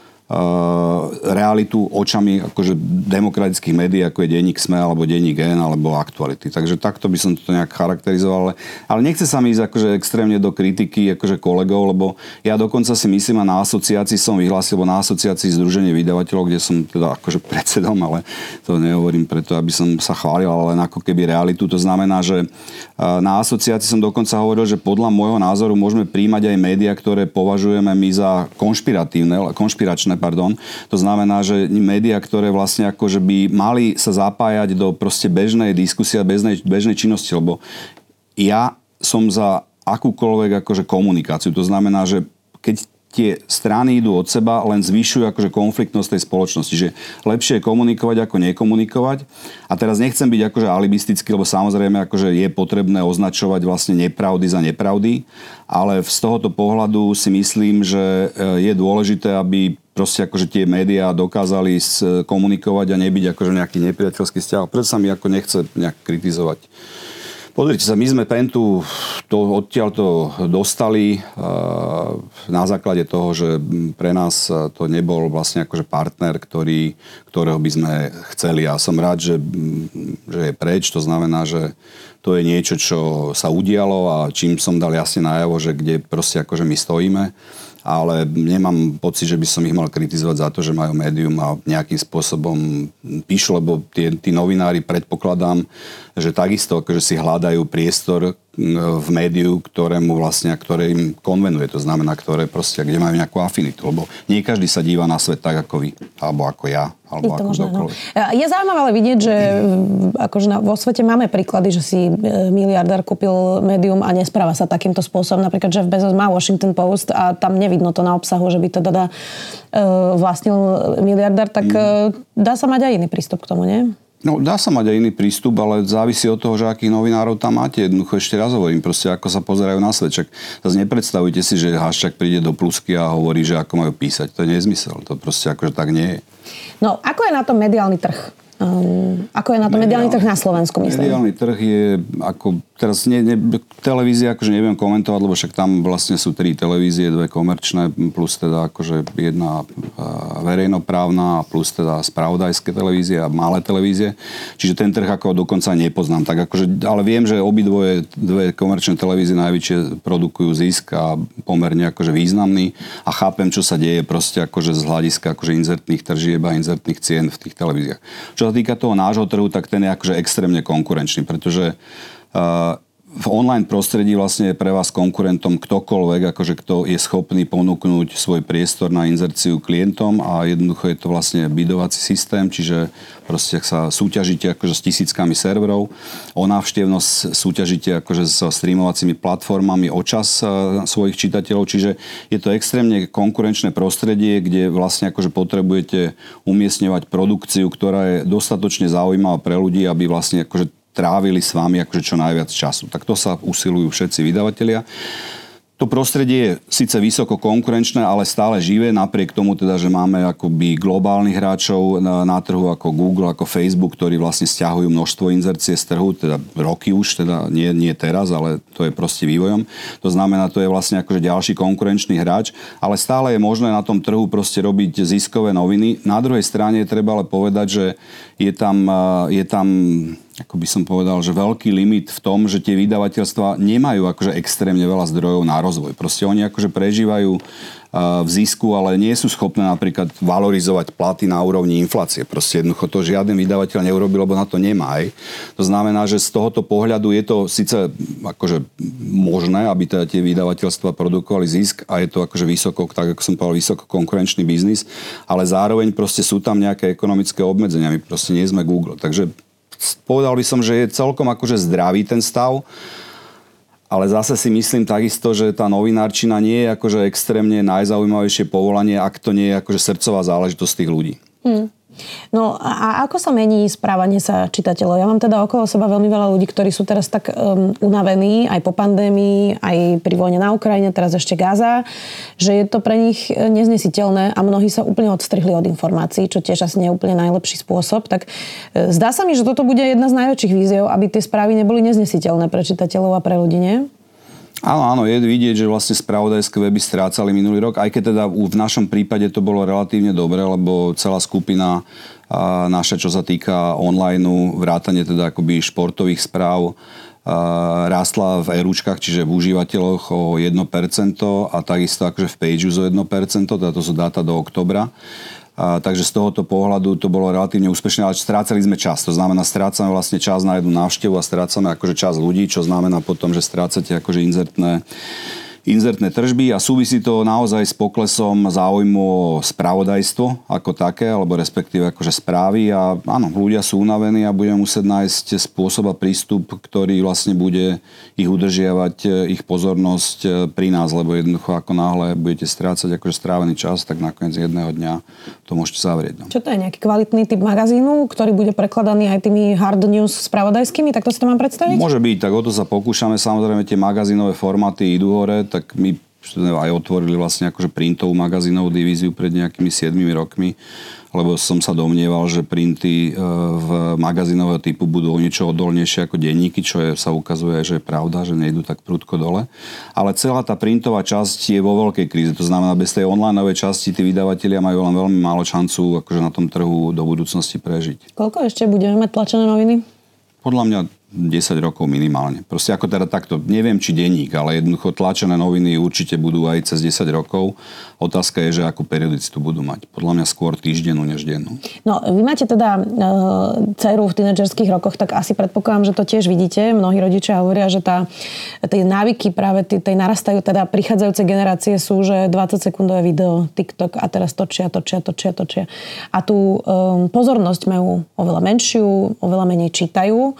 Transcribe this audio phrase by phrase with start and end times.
[1.24, 2.74] realitu očami akože
[3.12, 6.48] demokratických médií, ako je denník SME, alebo denník N, alebo aktuality.
[6.50, 8.50] Takže takto by som to nejak charakterizoval.
[8.50, 8.54] Ale,
[8.88, 12.06] ale nechce sa mi ísť akože extrémne do kritiky akože kolegov, lebo
[12.42, 16.60] ja dokonca si myslím a na asociácii som vyhlásil, lebo na asociácii Združenie vydavateľov, kde
[16.60, 18.26] som teda akože predsedom, ale
[18.66, 21.70] to nehovorím preto, aby som sa chválil, ale len ako keby realitu.
[21.70, 26.50] To znamená, že eh, na asociácii som dokonca hovoril, že podľa môjho názoru môžeme príjmať
[26.50, 30.56] aj médiá, ktoré považujeme my za konšpiratívne, konšpiračné pardon.
[30.90, 36.18] To znamená, že médiá, ktoré vlastne akože by mali sa zapájať do proste bežnej diskusie
[36.18, 37.62] a bežnej, bežnej činnosti, lebo
[38.34, 41.52] ja som za akúkoľvek akože komunikáciu.
[41.52, 42.24] To znamená, že
[42.64, 46.74] keď tie strany idú od seba, len zvyšujú akože konfliktnosť tej spoločnosti.
[46.74, 46.90] Že
[47.30, 49.30] lepšie je komunikovať ako nekomunikovať.
[49.70, 54.60] A teraz nechcem byť akože alibistický, lebo samozrejme akože je potrebné označovať vlastne nepravdy za
[54.66, 55.30] nepravdy,
[55.70, 58.28] ale z tohoto pohľadu si myslím, že e,
[58.66, 61.78] je dôležité, aby proste akože tie médiá dokázali
[62.26, 64.70] komunikovať a nebyť akože nejaký nepriateľský vzťah.
[64.70, 66.66] Preto sa mi ako nechce nejak kritizovať
[67.54, 68.82] Pozrite sa, my sme Pentu
[69.30, 71.22] to, odtiaľ to dostali
[72.50, 73.62] na základe toho, že
[73.94, 76.98] pre nás to nebol vlastne akože partner, ktorý,
[77.30, 77.94] ktorého by sme
[78.34, 78.66] chceli.
[78.66, 79.38] A som rád, že,
[80.26, 80.90] že je preč.
[80.90, 81.78] To znamená, že
[82.26, 83.00] to je niečo, čo
[83.38, 87.24] sa udialo a čím som dal jasne najavo, že kde proste akože my stojíme
[87.84, 91.60] ale nemám pocit, že by som ich mal kritizovať za to, že majú médium a
[91.68, 92.88] nejakým spôsobom
[93.28, 95.68] píšu, lebo tie, tí novinári predpokladám,
[96.16, 102.14] že takisto akože si hľadajú priestor, v médiu, ktorému vlastne, ktoré im konvenuje, to znamená,
[102.14, 105.82] ktoré proste, kde majú nejakú afinitu, lebo nie každý sa díva na svet tak ako
[105.82, 105.90] vy,
[106.22, 107.90] alebo ako ja, alebo ako no.
[108.14, 109.36] Je zaujímavé vidieť, že
[110.22, 112.14] akože na, vo svete máme príklady, že si e,
[112.54, 115.42] miliardár kúpil médium a nespráva sa takýmto spôsobom.
[115.42, 118.70] Napríklad, že v Bezos má Washington Post a tam nevidno to na obsahu, že by
[118.70, 120.58] to teda uh, vlastnil
[121.02, 123.98] miliardár, tak uh, dá sa mať aj iný prístup k tomu, nie?
[124.24, 127.60] No, dá sa mať aj iný prístup, ale závisí od toho, že akých novinárov tam
[127.60, 127.84] máte.
[127.84, 130.16] Jednoducho ešte raz hovorím, proste ako sa pozerajú na svet.
[130.16, 130.28] Čak
[130.64, 134.32] zase nepredstavujte si, že Haščák príde do plusky a hovorí, že ako majú písať.
[134.32, 134.96] To je nezmysel.
[135.12, 136.20] To proste akože tak nie je.
[136.80, 138.32] No, ako je na to mediálny trh?
[138.64, 141.04] Um, ako je na to mediálny, mediálny trh na Slovensku, myslím?
[141.04, 141.84] Mediálny trh je
[142.24, 143.38] ako teraz nie, ne,
[143.86, 148.68] televízia akože neviem komentovať, lebo však tam vlastne sú tri televízie, dve komerčné, plus teda
[148.74, 149.62] akože jedna
[150.42, 154.18] verejnoprávna a plus teda spravodajské televízie a malé televízie.
[154.58, 156.26] Čiže ten trh ako dokonca nepoznám.
[156.26, 161.16] Tak akože, ale viem, že obidvoje dve komerčné televízie najväčšie produkujú zisk a
[161.46, 162.74] pomerne akože významný
[163.06, 167.30] a chápem, čo sa deje proste akože z hľadiska akože inzertných tržieb a inzertných cien
[167.30, 168.02] v tých televíziách.
[168.34, 171.78] Čo sa týka toho nášho trhu, tak ten je akože extrémne konkurenčný, pretože
[173.14, 178.42] v online prostredí vlastne je pre vás konkurentom ktokoľvek, akože kto je schopný ponúknuť svoj
[178.42, 182.90] priestor na inzerciu klientom a jednoducho je to vlastne bidovací systém, čiže
[183.30, 185.94] proste sa súťažíte akože s tisíckami serverov,
[186.34, 190.42] o návštevnosť súťažíte akože s streamovacími platformami, o čas
[190.90, 192.02] svojich čitateľov, čiže
[192.34, 196.18] je to extrémne konkurenčné prostredie, kde vlastne akože potrebujete
[196.50, 202.14] umiestňovať produkciu, ktorá je dostatočne zaujímavá pre ľudí, aby vlastne akože trávili s vami akože
[202.14, 202.88] čo najviac času.
[202.88, 204.86] Tak to sa usilujú všetci vydavatelia.
[205.82, 210.80] To prostredie je síce vysoko konkurenčné, ale stále živé, napriek tomu teda, že máme akoby
[210.80, 215.84] globálnych hráčov na, na trhu ako Google, ako Facebook, ktorí vlastne stiahujú množstvo inzercie z
[215.84, 219.68] trhu, teda roky už, teda nie, nie teraz, ale to je proste vývojom.
[220.00, 223.98] To znamená, to je vlastne akože ďalší konkurenčný hráč, ale stále je možné na tom
[223.98, 226.06] trhu proste robiť ziskové noviny.
[226.08, 227.86] Na druhej strane treba ale povedať, že
[228.38, 228.88] je tam,
[229.28, 229.68] je tam
[230.44, 234.84] ako by som povedal, že veľký limit v tom, že tie vydavateľstva nemajú akože extrémne
[234.84, 235.96] veľa zdrojov na rozvoj.
[235.96, 237.40] Proste oni akože prežívajú
[237.94, 242.26] v zisku, ale nie sú schopné napríklad valorizovať platy na úrovni inflácie.
[242.26, 244.98] Proste jednoducho to žiaden vydavateľ neurobil, lebo na to nemá.
[244.98, 245.14] Aj.
[245.54, 247.94] To znamená, že z tohoto pohľadu je to síce
[248.26, 248.66] akože
[249.06, 253.38] možné, aby teda tie vydavateľstva produkovali zisk a je to akože vysoko, tak ako som
[253.38, 254.90] povedal, vysoko konkurenčný biznis,
[255.30, 257.94] ale zároveň proste sú tam nejaké ekonomické obmedzenia.
[257.94, 258.98] My proste nie sme Google.
[258.98, 259.30] Takže
[260.08, 262.64] povedal by som, že je celkom akože zdravý ten stav,
[263.92, 269.22] ale zase si myslím takisto, že tá novinárčina nie je akože extrémne najzaujímavejšie povolanie, ak
[269.22, 271.14] to nie je akože srdcová záležitosť tých ľudí.
[271.46, 271.70] Hmm.
[272.34, 274.98] No a ako sa mení správanie sa čitateľov?
[274.98, 278.60] Ja mám teda okolo seba veľmi veľa ľudí, ktorí sú teraz tak um, unavení aj
[278.66, 281.86] po pandémii, aj pri vojne na Ukrajine, teraz ešte Gaza,
[282.38, 286.42] že je to pre nich e, neznesiteľné a mnohí sa úplne odstrihli od informácií, čo
[286.42, 288.10] tiež asi nie je úplne najlepší spôsob.
[288.10, 288.26] Tak
[288.74, 291.86] e, zdá sa mi, že toto bude jedna z najväčších víziev, aby tie správy neboli
[291.86, 293.78] neznesiteľné pre čitateľov a pre ľudí, nie?
[294.62, 298.54] Áno, áno, je vidieť, že vlastne spravodajské weby strácali minulý rok, aj keď teda v
[298.54, 301.82] našom prípade to bolo relatívne dobre, lebo celá skupina
[302.70, 304.24] naša, čo sa týka online,
[304.56, 306.78] vrátane teda akoby športových správ,
[307.88, 310.52] rástla v eručkách, čiže v užívateľoch o 1%
[311.52, 314.92] a takisto akože v Pageu o 1%, teda to sú dáta do oktobra.
[315.54, 319.06] A, takže z tohoto pohľadu to bolo relatívne úspešné, ale strácali sme čas.
[319.06, 323.06] To znamená, strácame vlastne čas na jednu návštevu a strácame akože čas ľudí, čo znamená
[323.06, 324.82] potom, že strácate akože inzertné
[325.64, 331.88] inzertné tržby a súvisí to naozaj s poklesom záujmu o spravodajstvo ako také, alebo respektíve
[331.88, 337.00] akože správy a áno, ľudia sú unavení a budeme musieť nájsť spôsob a prístup, ktorý
[337.00, 337.80] vlastne bude
[338.20, 343.88] ich udržiavať, ich pozornosť pri nás, lebo jednoducho ako náhle budete strácať akože strávený čas,
[343.88, 344.94] tak nakoniec jedného dňa
[345.48, 346.16] to môžete zavrieť.
[346.20, 346.28] No.
[346.28, 350.92] Čo to je nejaký kvalitný typ magazínu, ktorý bude prekladaný aj tými hard news spravodajskými,
[350.92, 351.80] tak to si to mám predstaviť?
[351.80, 353.16] Môže byť, tak o to sa pokúšame.
[353.16, 355.94] Samozrejme tie magazínové formáty idú hore, tak my
[356.34, 360.56] aj otvorili vlastne akože printovú magazínovú divíziu pred nejakými 7 rokmi,
[361.14, 363.20] lebo som sa domnieval, že printy e,
[363.60, 367.84] v magazínového typu budú o niečo odolnejšie ako denníky, čo je, sa ukazuje, že je
[367.84, 369.46] pravda, že nejdu tak prudko dole.
[369.94, 372.32] Ale celá tá printová časť je vo veľkej kríze.
[372.34, 376.32] To znamená, bez tej online časti tí vydavatelia majú len veľmi málo šancu akože na
[376.34, 378.16] tom trhu do budúcnosti prežiť.
[378.18, 379.86] Koľko ešte budeme mať tlačené noviny?
[380.42, 380.80] Podľa mňa
[381.14, 382.42] 10 rokov minimálne.
[382.42, 386.82] Proste ako teda takto, neviem či denník, ale jednoducho tlačené noviny určite budú aj cez
[386.82, 387.54] 10 rokov.
[388.02, 389.86] Otázka je, že akú periodicitu budú mať.
[389.94, 391.62] Podľa mňa skôr týždennú než dennú.
[391.86, 392.82] No, vy máte teda e,
[393.78, 396.74] dceru v tínedžerských rokoch, tak asi predpokladám, že to tiež vidíte.
[396.74, 398.10] Mnohí rodičia hovoria, že tá,
[398.66, 404.02] tie návyky práve tej, tej narastajú, teda prichádzajúce generácie sú, že 20 sekundové video, TikTok
[404.02, 405.64] a teraz točia, točia, točia, točia.
[406.10, 410.34] A tú e, pozornosť majú oveľa menšiu, oveľa menej čítajú.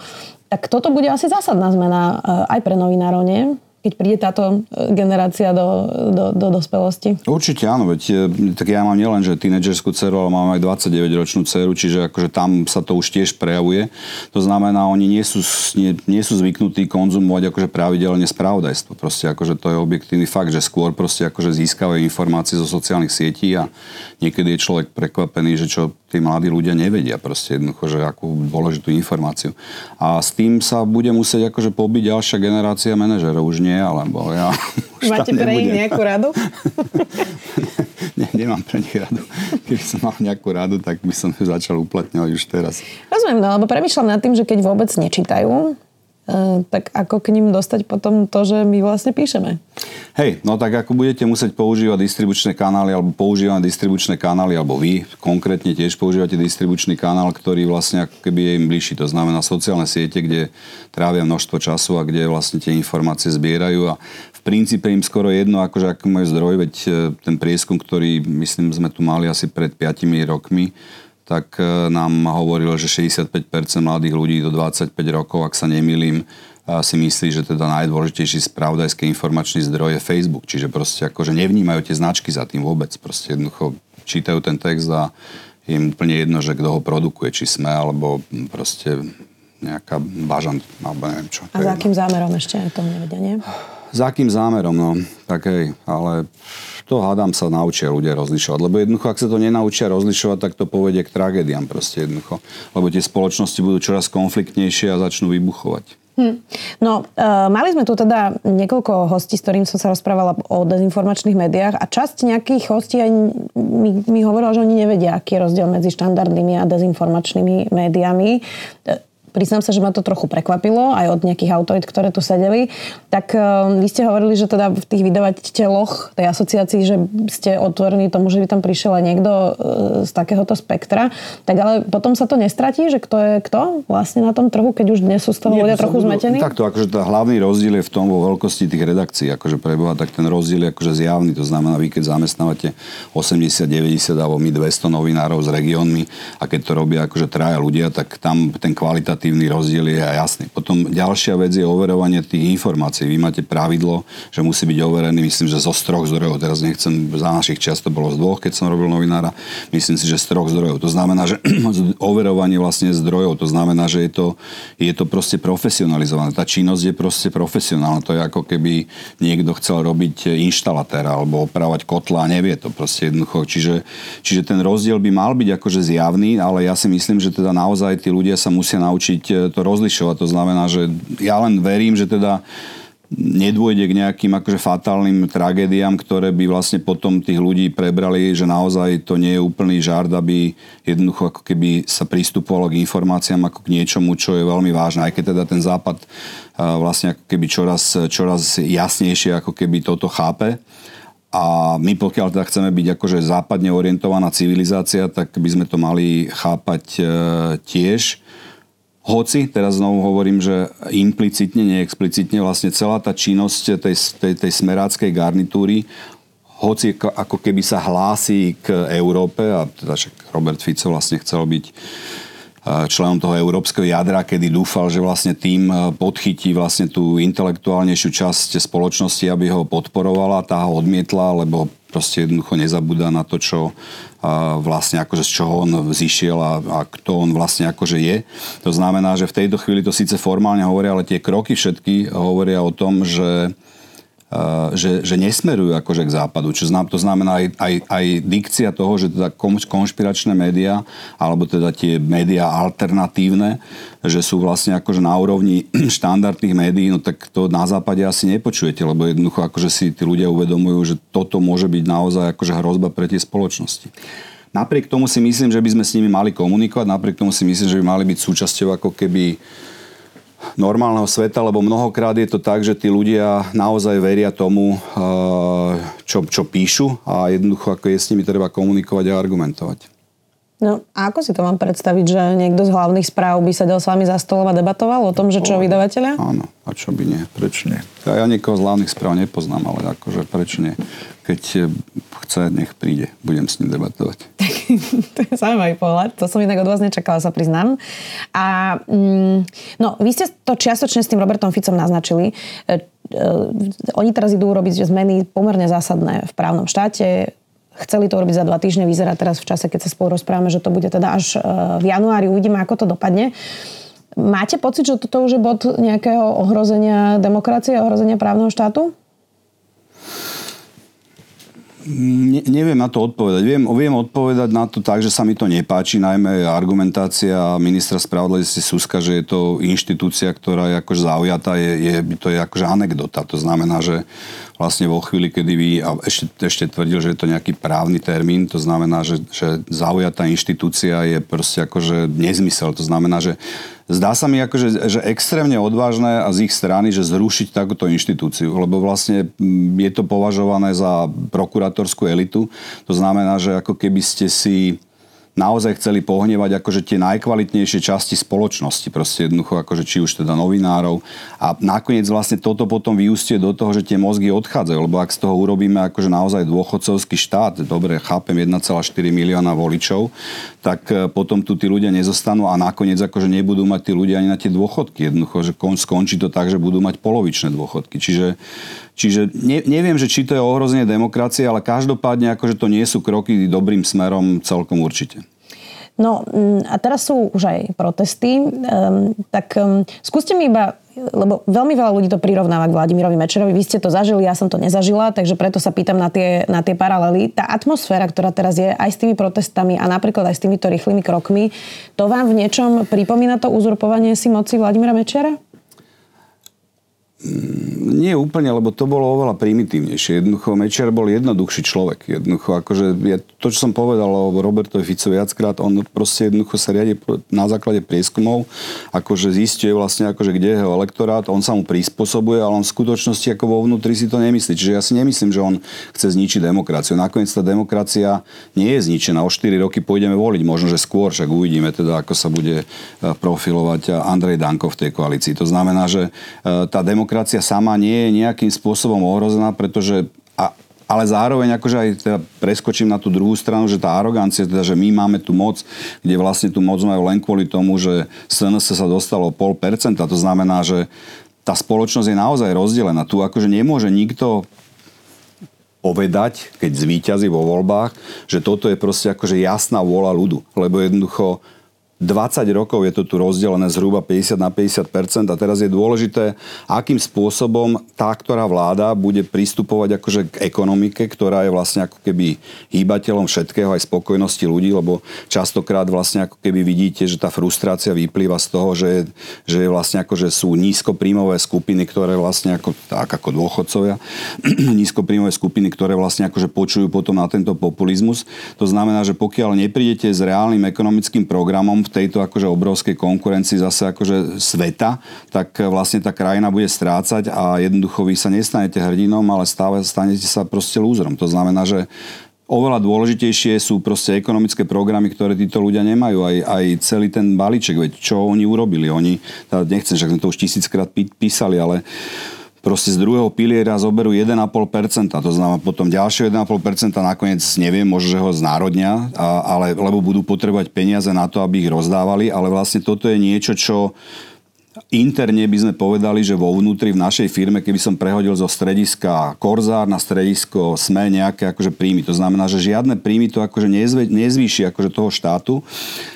[0.54, 3.58] Tak toto bude asi zásadná zmena eh, aj pre novinárov, nie?
[3.84, 7.20] keď príde táto e, generácia do, do, do dospelosti?
[7.28, 11.44] Určite áno, veď e, tak ja mám nielen, že tínedžerskú dceru, ale mám aj 29-ročnú
[11.44, 13.92] dceru, čiže akože tam sa to už tiež prejavuje.
[14.32, 15.44] To znamená, oni nie sú,
[15.76, 18.96] nie, nie sú zvyknutí konzumovať akože pravidelne spravodajstvo.
[18.96, 23.52] Proste akože to je objektívny fakt, že skôr proste akože získavajú informácie zo sociálnych sietí
[23.52, 23.68] a
[24.24, 28.94] niekedy je človek prekvapený, že čo tí mladí ľudia nevedia proste jednoducho, že akú dôležitú
[28.94, 29.50] informáciu.
[29.98, 33.42] A s tým sa bude musieť akože pobiť ďalšia generácia manažerov.
[33.42, 34.54] Už nie, alebo ja
[35.10, 36.28] Máte pre nich nejakú radu?
[38.18, 39.20] nie, nemám pre nich radu.
[39.66, 42.80] Keby som mal nejakú radu, tak by som ju začal uplatňovať už teraz.
[43.10, 45.76] Rozumiem, no lebo premyšľam nad tým, že keď vôbec nečítajú,
[46.72, 49.60] tak ako k ním dostať potom to, že my vlastne píšeme?
[50.16, 55.04] Hej, no tak ako budete musieť používať distribučné kanály alebo používať distribučné kanály, alebo vy
[55.20, 58.96] konkrétne tiež používate distribučný kanál, ktorý vlastne ako keby je im bližší.
[58.96, 60.48] To znamená sociálne siete, kde
[60.88, 64.00] trávia množstvo času a kde vlastne tie informácie zbierajú a
[64.32, 66.88] v princípe im skoro jedno, akože aký majú zdroj, veď e,
[67.20, 70.72] ten prieskum, ktorý myslím sme tu mali asi pred 5 rokmi,
[71.24, 73.32] tak e, nám hovorilo, že 65%
[73.80, 76.24] mladých ľudí do 25 rokov, ak sa nemýlim,
[76.64, 80.48] si myslí, že teda najdôležitejší spravodajský informačný zdroj je Facebook.
[80.48, 82.88] Čiže proste akože nevnímajú tie značky za tým vôbec.
[82.96, 83.76] Proste jednoducho
[84.08, 85.12] čítajú ten text a
[85.68, 88.96] je im úplne jedno, že kto ho produkuje, či sme, alebo proste
[89.60, 91.44] nejaká bažant, alebo neviem čo.
[91.52, 93.36] A za akým zámerom ešte to nevedia, nie?
[93.92, 94.90] Za akým zámerom, no.
[95.28, 96.28] Tak hej, ale
[96.94, 98.58] to hádam sa naučia ľudia rozlišovať.
[98.62, 102.38] Lebo jednoducho, ak sa to nenaučia rozlišovať, tak to povedie k tragédiám proste jednoducho.
[102.70, 105.98] Lebo tie spoločnosti budú čoraz konfliktnejšie a začnú vybuchovať.
[106.14, 106.46] Hm.
[106.78, 111.34] No, e, mali sme tu teda niekoľko hostí, s ktorým som sa rozprávala o dezinformačných
[111.34, 113.10] médiách a časť nejakých hostí aj
[113.58, 118.38] mi, mi hovorila, že oni nevedia, aký je rozdiel medzi štandardnými a dezinformačnými médiami.
[118.38, 118.40] E,
[119.34, 122.70] priznám sa, že ma to trochu prekvapilo, aj od nejakých autorít, ktoré tu sedeli.
[123.10, 126.96] Tak uh, vy ste hovorili, že teda v tých vydavateľoch tej asociácii, že
[127.34, 129.52] ste otvorení tomu, že by tam prišiel aj niekto uh,
[130.06, 131.10] z takéhoto spektra.
[131.44, 134.94] Tak ale potom sa to nestratí, že kto je kto vlastne na tom trhu, keď
[134.94, 136.38] už dnes sú z toho ľudia trochu zmetení?
[136.38, 140.14] Takto, akože tá hlavný rozdiel je v tom vo veľkosti tých redakcií, akože preboha, tak
[140.14, 141.34] ten rozdiel je akože zjavný.
[141.34, 142.70] To znamená, vy keď zamestnávate
[143.10, 146.06] 80, 90 alebo my 200 novinárov s regiónmi
[146.38, 150.44] a keď to robia akože traja ľudia, tak tam ten kvalitatívny kvalitatívny rozdiel je jasný.
[150.52, 153.08] Potom ďalšia vec je overovanie tých informácií.
[153.08, 156.36] Vy máte pravidlo, že musí byť overený, myslím, že zo troch zdrojov.
[156.36, 159.32] Teraz nechcem, za našich čas to bolo z dvoch, keď som robil novinára.
[159.72, 160.76] Myslím si, že z troch zdrojov.
[160.76, 161.40] To znamená, že
[162.12, 164.26] overovanie vlastne zdrojov, to znamená, že je to,
[164.76, 166.36] je to proste profesionalizované.
[166.36, 168.04] Tá činnosť je proste profesionálna.
[168.04, 168.84] To je ako keby
[169.24, 173.48] niekto chcel robiť inštalatéra alebo opravovať kotla a nevie to proste jednoducho.
[173.48, 173.74] Čiže,
[174.20, 178.04] čiže ten rozdiel by mal byť akože zjavný, ale ja si myslím, že teda naozaj
[178.04, 180.16] tí ľudia sa musia naučiť naučiť e, to rozlišovať.
[180.18, 180.90] To znamená, že
[181.22, 182.42] ja len verím, že teda
[183.14, 189.06] nedôjde k nejakým akože fatálnym tragédiám, ktoré by vlastne potom tých ľudí prebrali, že naozaj
[189.06, 193.72] to nie je úplný žart, aby jednoducho ako keby sa pristupovalo k informáciám ako k
[193.78, 195.06] niečomu, čo je veľmi vážne.
[195.06, 196.06] Aj keď teda ten západ e,
[196.58, 200.58] vlastne ako keby čoraz, čoraz jasnejšie ako keby toto chápe.
[201.34, 206.30] A my pokiaľ teda chceme byť akože západne orientovaná civilizácia, tak by sme to mali
[206.30, 207.04] chápať e,
[207.66, 208.22] tiež
[209.04, 215.10] hoci, teraz znovu hovorím, že implicitne, neexplicitne vlastne celá tá činnosť tej, tej, tej smeráckej
[215.12, 215.84] garnitúry
[216.64, 221.64] hoci ako keby sa hlási k Európe, a teda však Robert Fico vlastne chcel byť
[222.64, 225.68] členom toho európskeho jadra, kedy dúfal, že vlastne tým
[226.00, 232.56] podchytí vlastne tú intelektuálnejšiu časť spoločnosti, aby ho podporovala, tá ho odmietla, lebo proste jednoducho
[232.56, 233.70] nezabúda na to, čo
[234.64, 238.16] vlastne akože z čoho on zišiel a, a kto on vlastne akože je.
[238.64, 242.64] To znamená, že v tejto chvíli to síce formálne hovoria, ale tie kroky všetky hovoria
[242.64, 243.52] o tom, že
[244.74, 246.50] že, že nesmerujú akože k západu.
[246.50, 249.30] Čo znam, to znamená aj, aj, aj dikcia toho, že teda
[249.68, 250.82] konšpiračné médiá,
[251.20, 253.62] alebo teda tie médiá alternatívne,
[254.02, 258.82] že sú vlastne akože na úrovni štandardných médií, no tak to na západe asi nepočujete,
[258.82, 263.06] lebo jednoducho akože si tí ľudia uvedomujú, že toto môže byť naozaj akože hrozba pre
[263.06, 263.86] tie spoločnosti.
[264.54, 267.68] Napriek tomu si myslím, že by sme s nimi mali komunikovať, napriek tomu si myslím,
[267.70, 269.34] že by mali byť súčasťou ako keby
[270.54, 274.78] normálneho sveta, lebo mnohokrát je to tak, že tí ľudia naozaj veria tomu,
[276.04, 279.94] čo, čo píšu a jednoducho ako je s nimi treba komunikovať a argumentovať.
[280.62, 283.90] No a ako si to mám predstaviť, že niekto z hlavných správ by sedel s
[283.90, 286.16] vami za stolom a debatoval o tom, že čo vydavateľia?
[286.16, 287.82] Áno, a čo by nie, prečo nie?
[288.06, 290.78] Ja, ja niekoho z hlavných správ nepoznám, ale akože prečo nie?
[291.24, 291.60] Keď e,
[292.24, 294.28] chce, nech príde, budem s ním debatovať.
[295.16, 297.80] to je zaujímavý pohľad, to som inak od vás nečakala, sa priznám.
[298.36, 299.48] A mm,
[299.80, 302.30] no, vy ste to čiastočne s tým Robertom Ficom naznačili.
[302.30, 302.32] E,
[302.68, 302.78] e,
[303.96, 307.32] oni teraz idú robiť zmeny pomerne zásadné v právnom štáte
[307.74, 310.62] Chceli to urobiť za dva týždne, vyzerá teraz v čase, keď sa spolu rozprávame, že
[310.62, 311.42] to bude teda až
[311.82, 313.34] v januári, uvidíme, ako to dopadne.
[314.14, 318.94] Máte pocit, že toto už je bod nejakého ohrozenia demokracie, ohrozenia právneho štátu?
[321.84, 323.44] Ne, neviem na to odpovedať.
[323.44, 328.64] Viem, viem odpovedať na to tak, že sa mi to nepáči, najmä argumentácia ministra spravodlivosti
[328.64, 333.20] Suska, že je to inštitúcia, ktorá je akože zaujatá, je, je, to je akože anekdota.
[333.28, 334.08] To znamená, že
[334.54, 338.46] vlastne vo chvíli, kedy vy, a ešte, ešte tvrdil, že je to nejaký právny termín,
[338.46, 342.70] to znamená, že, že zaujatá inštitúcia je proste akože nezmysel.
[342.70, 343.34] To znamená, že
[343.90, 348.54] zdá sa mi akože, že extrémne odvážne a z ich strany, že zrušiť takúto inštitúciu,
[348.54, 352.46] lebo vlastne mm, je to považované za prokurátorskú elitu.
[352.86, 354.78] To znamená, že ako keby ste si
[355.34, 361.02] naozaj chceli pohnevať akože tie najkvalitnejšie časti spoločnosti, proste jednoducho akože či už teda novinárov
[361.42, 365.18] a nakoniec vlastne toto potom vyústie do toho, že tie mozgy odchádzajú, lebo ak z
[365.26, 370.14] toho urobíme akože naozaj dôchodcovský štát, dobre, chápem 1,4 milióna voličov,
[370.62, 374.30] tak e, potom tu tí ľudia nezostanú a nakoniec akože nebudú mať tí ľudia ani
[374.30, 375.10] na tie dôchodky.
[375.10, 377.98] Jednoducho, že skončí to tak, že budú mať polovičné dôchodky.
[377.98, 378.38] Čiže
[378.94, 383.02] Čiže ne, neviem, že či to je ohrozenie demokracie, ale každopádne akože to nie sú
[383.02, 385.26] kroky dobrým smerom celkom určite.
[385.94, 391.46] No mm, a teraz sú už aj protesty, um, tak um, skúste mi iba, lebo
[391.46, 394.58] veľmi veľa ľudí to prirovnáva k Vladimirovi Mečerovi, vy ste to zažili, ja som to
[394.58, 397.30] nezažila, takže preto sa pýtam na tie, na tie paralely.
[397.30, 401.02] Tá atmosféra, ktorá teraz je aj s tými protestami a napríklad aj s týmito rýchlymi
[401.02, 401.54] krokmi,
[401.94, 405.38] to vám v niečom pripomína to uzurpovanie si moci Vladimira Mečera?
[407.24, 410.20] Nie úplne, lebo to bolo oveľa primitívnejšie.
[410.20, 412.04] Jednoducho Mečiar bol jednoduchší človek.
[412.04, 416.76] Jednoducho, akože ja, to, čo som povedal o Robertovi Ficovi viackrát, on proste jednoducho sa
[416.76, 417.00] riadi
[417.32, 418.44] na základe prieskumov,
[418.92, 422.72] akože zistuje vlastne, akože kde je jeho elektorát, on sa mu prispôsobuje, ale on v
[422.76, 424.52] skutočnosti ako vo vnútri si to nemyslí.
[424.52, 425.64] Čiže ja si nemyslím, že on
[425.96, 426.92] chce zničiť demokraciu.
[427.00, 428.20] Nakoniec tá demokracia
[428.52, 429.24] nie je zničená.
[429.24, 432.66] O 4 roky pôjdeme voliť, možno, že skôr, však uvidíme teda, ako sa bude eh,
[433.00, 435.32] profilovať Andrej Danko v tej koalícii.
[435.40, 440.02] To znamená, že eh, tá demokracia demokracia sama nie je nejakým spôsobom ohrozená, pretože
[440.34, 440.50] a,
[440.90, 444.74] ale zároveň akože aj teda preskočím na tú druhú stranu, že tá arogancia, teda, že
[444.74, 445.62] my máme tú moc,
[446.02, 450.10] kde vlastne tú moc majú len kvôli tomu, že SNS sa dostalo pol percenta.
[450.10, 450.90] To znamená, že
[451.46, 453.06] tá spoločnosť je naozaj rozdelená.
[453.06, 454.42] Tu akože nemôže nikto
[455.78, 457.94] povedať, keď zvíťazí vo voľbách,
[458.26, 460.42] že toto je proste akože jasná vôľa ľudu.
[460.58, 461.38] Lebo jednoducho
[462.02, 466.34] 20 rokov je to tu rozdelené zhruba 50 na 50% a teraz je dôležité,
[466.66, 472.42] akým spôsobom tá, ktorá vláda bude pristupovať akože k ekonomike, ktorá je vlastne ako keby
[472.74, 478.42] hýbateľom všetkého aj spokojnosti ľudí, lebo častokrát vlastne ako keby vidíte, že tá frustrácia vyplýva
[478.42, 479.06] z toho, že,
[479.46, 484.02] že je vlastne ako, že sú nízkopríjmové skupiny, ktoré vlastne ako, tak ako dôchodcovia,
[484.82, 488.26] nízkopríjmové skupiny, ktoré vlastne akože počujú potom na tento populizmus.
[488.58, 493.92] To znamená, že pokiaľ neprídete s reálnym ekonomickým programom v tejto akože obrovskej konkurencii zase
[493.92, 499.44] akože sveta, tak vlastne tá krajina bude strácať a jednoducho vy sa nestanete hrdinom, ale
[499.44, 501.14] stále stanete sa proste lúzrom.
[501.14, 501.84] To znamená, že
[502.44, 506.18] oveľa dôležitejšie sú proste ekonomické programy, ktoré títo ľudia nemajú.
[506.24, 508.92] Aj, aj celý ten balíček, veď čo oni urobili.
[508.92, 509.16] Oni,
[509.48, 511.80] teda nechcem, že sme to už tisíckrát písali, ale
[512.64, 518.18] proste z druhého piliera zoberú 1,5%, to znamená potom ďalšie 1,5%, nakoniec neviem, možno, že
[518.24, 519.12] ho znárodnia,
[519.44, 523.52] ale, lebo budú potrebovať peniaze na to, aby ich rozdávali, ale vlastne toto je niečo,
[523.52, 523.92] čo
[524.90, 529.38] interne by sme povedali, že vo vnútri v našej firme, keby som prehodil zo strediska
[529.38, 532.02] Korzár na stredisko SME nejaké akože príjmy.
[532.02, 533.70] To znamená, že žiadne príjmy to akože
[534.10, 535.62] nezvýši akože toho štátu,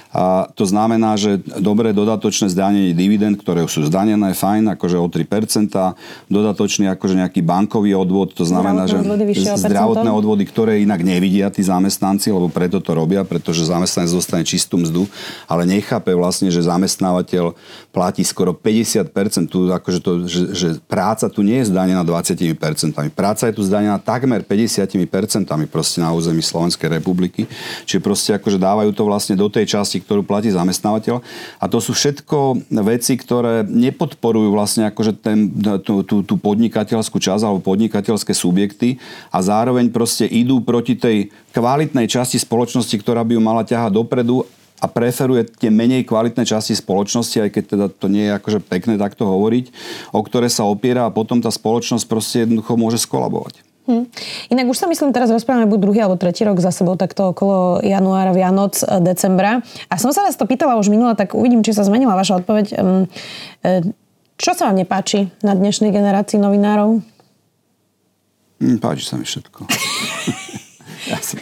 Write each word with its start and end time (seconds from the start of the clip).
a 0.09 0.49
to 0.57 0.65
znamená, 0.65 1.21
že 1.21 1.37
dobré 1.61 1.93
dodatočné 1.93 2.49
zdanenie 2.49 2.97
dividend, 2.97 3.37
ktoré 3.37 3.69
sú 3.69 3.85
zdanené, 3.85 4.33
fajn, 4.33 4.73
akože 4.73 4.97
o 4.97 5.05
3%, 5.05 5.69
dodatočný 6.33 6.89
akože 6.97 7.15
nejaký 7.21 7.45
bankový 7.45 7.93
odvod, 7.93 8.33
to 8.33 8.49
znamená, 8.49 8.89
že 8.89 9.05
zdravotné 9.61 10.09
odvody, 10.09 10.49
ktoré 10.49 10.81
inak 10.81 11.05
nevidia 11.05 11.53
tí 11.53 11.61
zamestnanci, 11.61 12.33
lebo 12.33 12.49
preto 12.49 12.81
to 12.81 12.97
robia, 12.97 13.21
pretože 13.21 13.69
zamestnanec 13.69 14.09
dostane 14.09 14.45
čistú 14.49 14.81
mzdu, 14.81 15.05
ale 15.45 15.69
nechápe 15.69 16.17
vlastne, 16.17 16.49
že 16.49 16.65
zamestnávateľ 16.65 17.53
platí 17.93 18.25
skoro 18.25 18.57
50%, 18.57 19.13
tu, 19.45 19.69
akože 19.69 19.99
to, 20.01 20.11
že, 20.25 20.43
že 20.57 20.69
práca 20.89 21.29
tu 21.29 21.45
nie 21.45 21.61
je 21.61 21.69
zdanená 21.69 22.01
20%, 22.01 22.49
práca 23.13 23.45
je 23.45 23.55
tu 23.55 23.61
zdanená 23.61 24.01
takmer 24.01 24.41
50% 24.41 24.89
proste 25.69 26.01
na 26.01 26.17
území 26.17 26.41
Slovenskej 26.41 26.97
republiky, 26.97 27.45
čiže 27.85 28.01
proste 28.01 28.31
akože 28.41 28.57
dávajú 28.57 28.91
to 28.97 29.03
vlastne 29.05 29.37
do 29.37 29.53
tej 29.53 29.69
časti, 29.69 29.98
spoločnosti, 29.99 30.07
ktorú 30.07 30.23
platí 30.25 30.49
zamestnávateľ. 30.51 31.21
A 31.59 31.65
to 31.67 31.79
sú 31.83 31.93
všetko 31.93 32.69
veci, 32.85 33.19
ktoré 33.19 33.67
nepodporujú 33.67 34.49
vlastne 34.55 34.87
akože 34.89 35.13
ten, 35.19 35.51
tú, 35.83 36.07
tú, 36.07 36.23
tú 36.23 36.35
podnikateľskú 36.39 37.19
časť 37.19 37.43
alebo 37.45 37.61
podnikateľské 37.65 38.33
subjekty 38.33 39.01
a 39.33 39.39
zároveň 39.43 39.91
proste 39.91 40.25
idú 40.29 40.63
proti 40.63 40.95
tej 40.95 41.31
kvalitnej 41.53 42.07
časti 42.07 42.39
spoločnosti, 42.39 42.95
ktorá 43.01 43.25
by 43.25 43.35
ju 43.35 43.43
mala 43.43 43.63
ťahať 43.67 43.91
dopredu 43.93 44.47
a 44.79 44.87
preferuje 44.87 45.43
tie 45.59 45.75
menej 45.75 46.07
kvalitné 46.07 46.47
časti 46.47 46.79
spoločnosti, 46.79 47.43
aj 47.43 47.51
keď 47.51 47.65
teda 47.67 47.87
to 47.91 48.07
nie 48.07 48.31
je 48.31 48.37
akože 48.39 48.63
pekné 48.63 48.95
takto 48.95 49.27
hovoriť, 49.27 49.75
o 50.15 50.23
ktoré 50.23 50.47
sa 50.47 50.71
opiera 50.71 51.03
a 51.03 51.15
potom 51.15 51.43
tá 51.43 51.51
spoločnosť 51.51 52.07
proste 52.07 52.47
jednoducho 52.47 52.79
môže 52.79 53.03
skolabovať. 53.03 53.68
Hmm. 53.89 54.05
Inak 54.53 54.69
už 54.69 54.77
sa 54.77 54.87
myslím, 54.93 55.17
teraz 55.17 55.33
rozprávame 55.33 55.65
buď 55.65 55.81
druhý 55.81 56.05
alebo 56.05 56.21
tretí 56.21 56.45
rok 56.45 56.61
za 56.61 56.69
sebou, 56.69 57.01
takto 57.01 57.33
okolo 57.33 57.81
januára, 57.81 58.37
Vianoc, 58.37 58.85
e, 58.85 59.01
decembra. 59.01 59.65
A 59.89 59.97
som 59.97 60.13
sa 60.13 60.29
vás 60.29 60.37
to 60.37 60.45
pýtala 60.45 60.77
už 60.77 60.93
minula, 60.93 61.17
tak 61.17 61.33
uvidím, 61.33 61.65
či 61.65 61.73
sa 61.73 61.89
zmenila 61.89 62.13
vaša 62.13 62.45
odpoveď. 62.45 62.67
E, 62.69 62.77
čo 64.37 64.53
sa 64.53 64.69
vám 64.69 64.77
nepáči 64.77 65.33
na 65.41 65.57
dnešnej 65.57 65.89
generácii 65.89 66.37
novinárov? 66.37 67.01
Hm, 68.61 68.77
páči 68.77 69.09
sa 69.09 69.17
mi 69.17 69.25
všetko. 69.25 69.65
Asi 71.19 71.35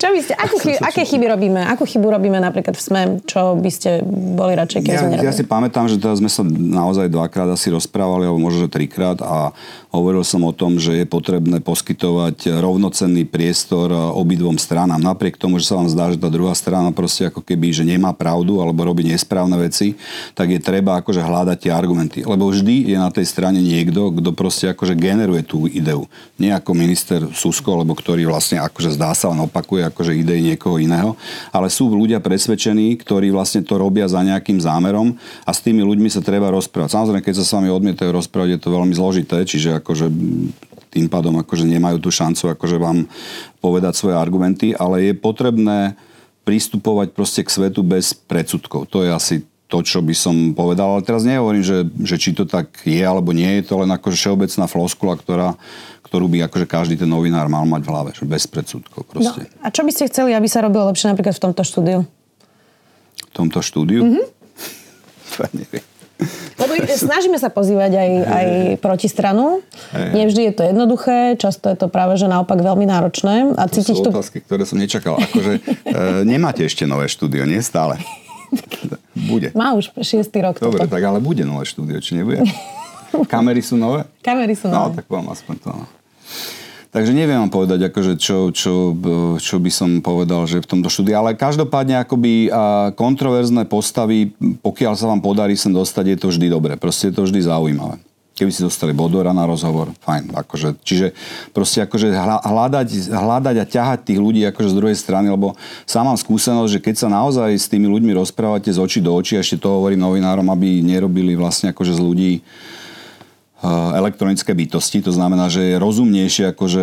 Čo 0.00 0.08
by 0.08 0.20
ste, 0.24 0.32
akú 0.32 0.56
chy, 0.56 0.80
aké 0.80 1.04
chyby 1.04 1.28
robíme? 1.28 1.60
Akú 1.68 1.84
chybu 1.84 2.08
robíme 2.08 2.40
napríklad 2.40 2.72
v 2.72 2.80
SME? 2.80 3.02
Čo 3.28 3.60
by 3.60 3.70
ste 3.70 4.00
boli 4.08 4.56
radšej, 4.56 4.80
keď 4.80 4.92
ja, 4.92 5.00
sme 5.04 5.08
Ja 5.20 5.34
si 5.36 5.44
pamätám, 5.44 5.84
že 5.92 6.00
teraz 6.00 6.24
sme 6.24 6.32
sa 6.32 6.40
naozaj 6.48 7.12
dvakrát 7.12 7.52
asi 7.52 7.68
rozprávali, 7.68 8.24
alebo 8.24 8.40
možno, 8.40 8.64
že 8.64 8.72
trikrát 8.72 9.20
a 9.20 9.52
hovoril 9.92 10.24
som 10.24 10.40
o 10.44 10.52
tom, 10.52 10.80
že 10.80 11.04
je 11.04 11.06
potrebné 11.08 11.60
poskytovať 11.60 12.60
rovnocenný 12.60 13.28
priestor 13.28 13.92
obidvom 13.92 14.56
stranám. 14.56 15.00
Napriek 15.00 15.36
tomu, 15.36 15.60
že 15.60 15.68
sa 15.68 15.76
vám 15.76 15.88
zdá, 15.92 16.08
že 16.08 16.20
tá 16.20 16.32
druhá 16.32 16.56
strana 16.56 16.88
proste 16.92 17.28
ako 17.28 17.44
keby, 17.44 17.72
že 17.72 17.84
nemá 17.84 18.16
pravdu 18.16 18.60
alebo 18.64 18.84
robí 18.84 19.04
nesprávne 19.04 19.56
veci, 19.60 19.96
tak 20.32 20.52
je 20.52 20.60
treba 20.60 21.00
akože 21.00 21.20
hľadať 21.20 21.56
tie 21.68 21.72
argumenty. 21.72 22.24
Lebo 22.24 22.48
vždy 22.48 22.92
je 22.92 22.96
na 22.96 23.12
tej 23.12 23.28
strane 23.28 23.60
niekto, 23.60 24.12
kto 24.12 24.30
proste 24.32 24.72
akože 24.72 24.96
generuje 24.96 25.44
tú 25.44 25.68
ideu. 25.68 26.08
Nie 26.40 26.56
ako 26.56 26.72
minister 26.72 27.20
Susko, 27.32 27.76
alebo 27.76 27.96
ktorý 27.96 28.28
vlastne 28.28 28.60
akože 28.60 28.94
zdá 28.94 29.12
sa 29.18 29.34
len 29.34 29.42
opakuje 29.42 29.82
akože 29.90 30.14
idei 30.14 30.38
niekoho 30.38 30.78
iného, 30.78 31.18
ale 31.50 31.66
sú 31.66 31.90
ľudia 31.90 32.22
presvedčení, 32.22 32.94
ktorí 33.02 33.34
vlastne 33.34 33.66
to 33.66 33.74
robia 33.74 34.06
za 34.06 34.22
nejakým 34.22 34.62
zámerom 34.62 35.18
a 35.42 35.50
s 35.50 35.58
tými 35.58 35.82
ľuďmi 35.82 36.06
sa 36.06 36.22
treba 36.22 36.54
rozprávať. 36.54 36.94
Samozrejme, 36.94 37.26
keď 37.26 37.34
sa 37.42 37.44
s 37.44 37.54
vami 37.58 37.68
odmietajú 37.68 38.14
rozprávať, 38.14 38.56
je 38.56 38.60
to 38.62 38.70
veľmi 38.70 38.94
zložité, 38.94 39.42
čiže 39.42 39.82
akože 39.82 40.06
tým 40.88 41.06
pádom 41.10 41.36
akože 41.42 41.68
nemajú 41.68 42.00
tú 42.00 42.08
šancu 42.08 42.56
akože 42.56 42.80
vám 42.80 43.04
povedať 43.60 43.92
svoje 43.92 44.16
argumenty, 44.16 44.72
ale 44.72 45.10
je 45.10 45.12
potrebné 45.12 45.98
pristupovať 46.48 47.12
proste 47.12 47.44
k 47.44 47.52
svetu 47.52 47.84
bez 47.84 48.16
predsudkov. 48.16 48.88
To 48.88 49.04
je 49.04 49.10
asi 49.12 49.36
to, 49.68 49.84
čo 49.84 50.00
by 50.00 50.16
som 50.16 50.56
povedal. 50.56 50.96
Ale 50.96 51.04
teraz 51.04 51.28
nehovorím, 51.28 51.60
že, 51.60 51.84
že 52.00 52.16
či 52.16 52.32
to 52.32 52.48
tak 52.48 52.72
je 52.88 53.04
alebo 53.04 53.36
nie. 53.36 53.60
Je 53.60 53.68
to 53.68 53.84
len 53.84 53.92
akože 53.92 54.16
všeobecná 54.16 54.64
floskula, 54.64 55.14
ktorá, 55.20 55.48
ktorú 56.08 56.26
by 56.32 56.48
akože 56.48 56.64
každý 56.64 56.94
ten 56.96 57.08
novinár 57.08 57.52
mal 57.52 57.68
mať 57.68 57.84
v 57.84 57.88
hlave. 57.92 58.10
Že 58.16 58.24
bez 58.24 58.48
predsudkov 58.48 59.04
proste. 59.04 59.44
No, 59.44 59.62
a 59.62 59.68
čo 59.68 59.84
by 59.84 59.92
ste 59.92 60.08
chceli, 60.08 60.32
aby 60.32 60.48
sa 60.48 60.64
robilo 60.64 60.88
lepšie 60.88 61.12
napríklad 61.12 61.36
v 61.36 61.42
tomto 61.44 61.62
štúdiu? 61.62 62.08
V 63.28 63.32
tomto 63.36 63.60
štúdiu? 63.60 64.00
Mm-hmm. 64.08 64.24
to 65.36 65.44
neviem. 65.52 65.84
Lebo 66.58 66.74
snažíme 66.90 67.38
sa 67.38 67.46
pozývať 67.46 67.94
aj, 67.94 68.10
aj 68.26 68.46
protistranu. 68.82 69.62
Nevždy 69.94 70.50
je 70.50 70.52
to 70.52 70.62
jednoduché, 70.66 71.38
často 71.38 71.70
je 71.70 71.78
to 71.78 71.86
práve 71.86 72.18
že 72.18 72.26
naopak 72.26 72.58
veľmi 72.58 72.82
náročné. 72.90 73.54
A 73.54 73.70
to 73.70 73.78
sú 73.78 74.02
otázky, 74.02 74.42
ktoré 74.42 74.66
som 74.66 74.82
nečakal. 74.82 75.14
Akože 75.14 75.62
e, 75.62 76.26
nemáte 76.26 76.66
ešte 76.66 76.90
nové 76.90 77.06
štúdio, 77.06 77.46
nie 77.46 77.62
stále. 77.62 78.02
Bude. 79.14 79.54
Má 79.54 79.78
už 79.78 79.94
šiestý 80.02 80.42
rok. 80.42 80.58
Dobre, 80.58 80.82
toto. 80.82 80.90
tak 80.90 81.02
ale 81.06 81.22
bude 81.22 81.46
nové 81.46 81.62
štúdio, 81.62 82.02
či 82.02 82.18
nebude? 82.18 82.42
Kamery 83.32 83.62
sú 83.62 83.78
nové? 83.78 84.02
Kamery 84.18 84.58
sú 84.58 84.66
no, 84.66 84.90
nové. 84.90 84.90
No, 84.90 84.96
tak 84.98 85.06
vám 85.06 85.26
aspoň 85.30 85.54
to. 85.62 85.70
No. 85.70 85.84
Takže 86.88 87.12
neviem 87.12 87.36
vám 87.36 87.52
povedať, 87.52 87.92
akože 87.92 88.16
čo, 88.16 88.48
čo, 88.48 88.96
čo 89.36 89.56
by 89.60 89.68
som 89.68 90.00
povedal, 90.00 90.48
že 90.48 90.64
v 90.64 90.70
tomto 90.72 90.88
štúdiu. 90.88 91.20
Ale 91.20 91.36
každopádne 91.36 92.00
akoby 92.00 92.48
kontroverzné 92.96 93.68
postavy, 93.68 94.32
pokiaľ 94.64 94.96
sa 94.96 95.12
vám 95.12 95.20
podarí 95.20 95.52
sem 95.52 95.68
dostať, 95.68 96.04
je 96.08 96.16
to 96.16 96.26
vždy 96.32 96.48
dobre. 96.48 96.80
Proste 96.80 97.12
je 97.12 97.20
to 97.20 97.28
vždy 97.28 97.44
zaujímavé. 97.44 98.00
Keby 98.38 98.54
si 98.54 98.62
dostali 98.62 98.94
Bodora 98.94 99.34
na 99.34 99.44
rozhovor, 99.50 99.90
fajn. 100.00 100.30
Akože, 100.30 100.78
čiže 100.86 101.10
proste 101.50 101.82
akože 101.82 102.14
hľadať, 102.46 103.10
hľadať 103.10 103.56
a 103.58 103.64
ťahať 103.66 103.98
tých 104.08 104.22
ľudí 104.22 104.46
akože 104.46 104.72
z 104.72 104.78
druhej 104.78 104.96
strany, 104.96 105.26
lebo 105.26 105.58
sám 105.84 106.06
mám 106.06 106.14
skúsenosť, 106.14 106.70
že 106.70 106.80
keď 106.80 106.94
sa 106.94 107.08
naozaj 107.10 107.50
s 107.58 107.66
tými 107.66 107.90
ľuďmi 107.90 108.14
rozprávate 108.14 108.70
z 108.70 108.78
očí 108.78 109.02
do 109.02 109.10
očí, 109.10 109.34
ešte 109.34 109.58
to 109.58 109.82
hovorím 109.82 110.06
novinárom, 110.06 110.46
aby 110.54 110.86
nerobili 110.86 111.34
vlastne 111.34 111.74
akože 111.74 111.98
z 111.98 112.00
ľudí 112.00 112.32
elektronické 113.98 114.54
bytosti. 114.54 115.02
To 115.02 115.10
znamená, 115.10 115.50
že 115.50 115.74
je 115.74 115.82
rozumnejšie 115.82 116.54
akože 116.54 116.82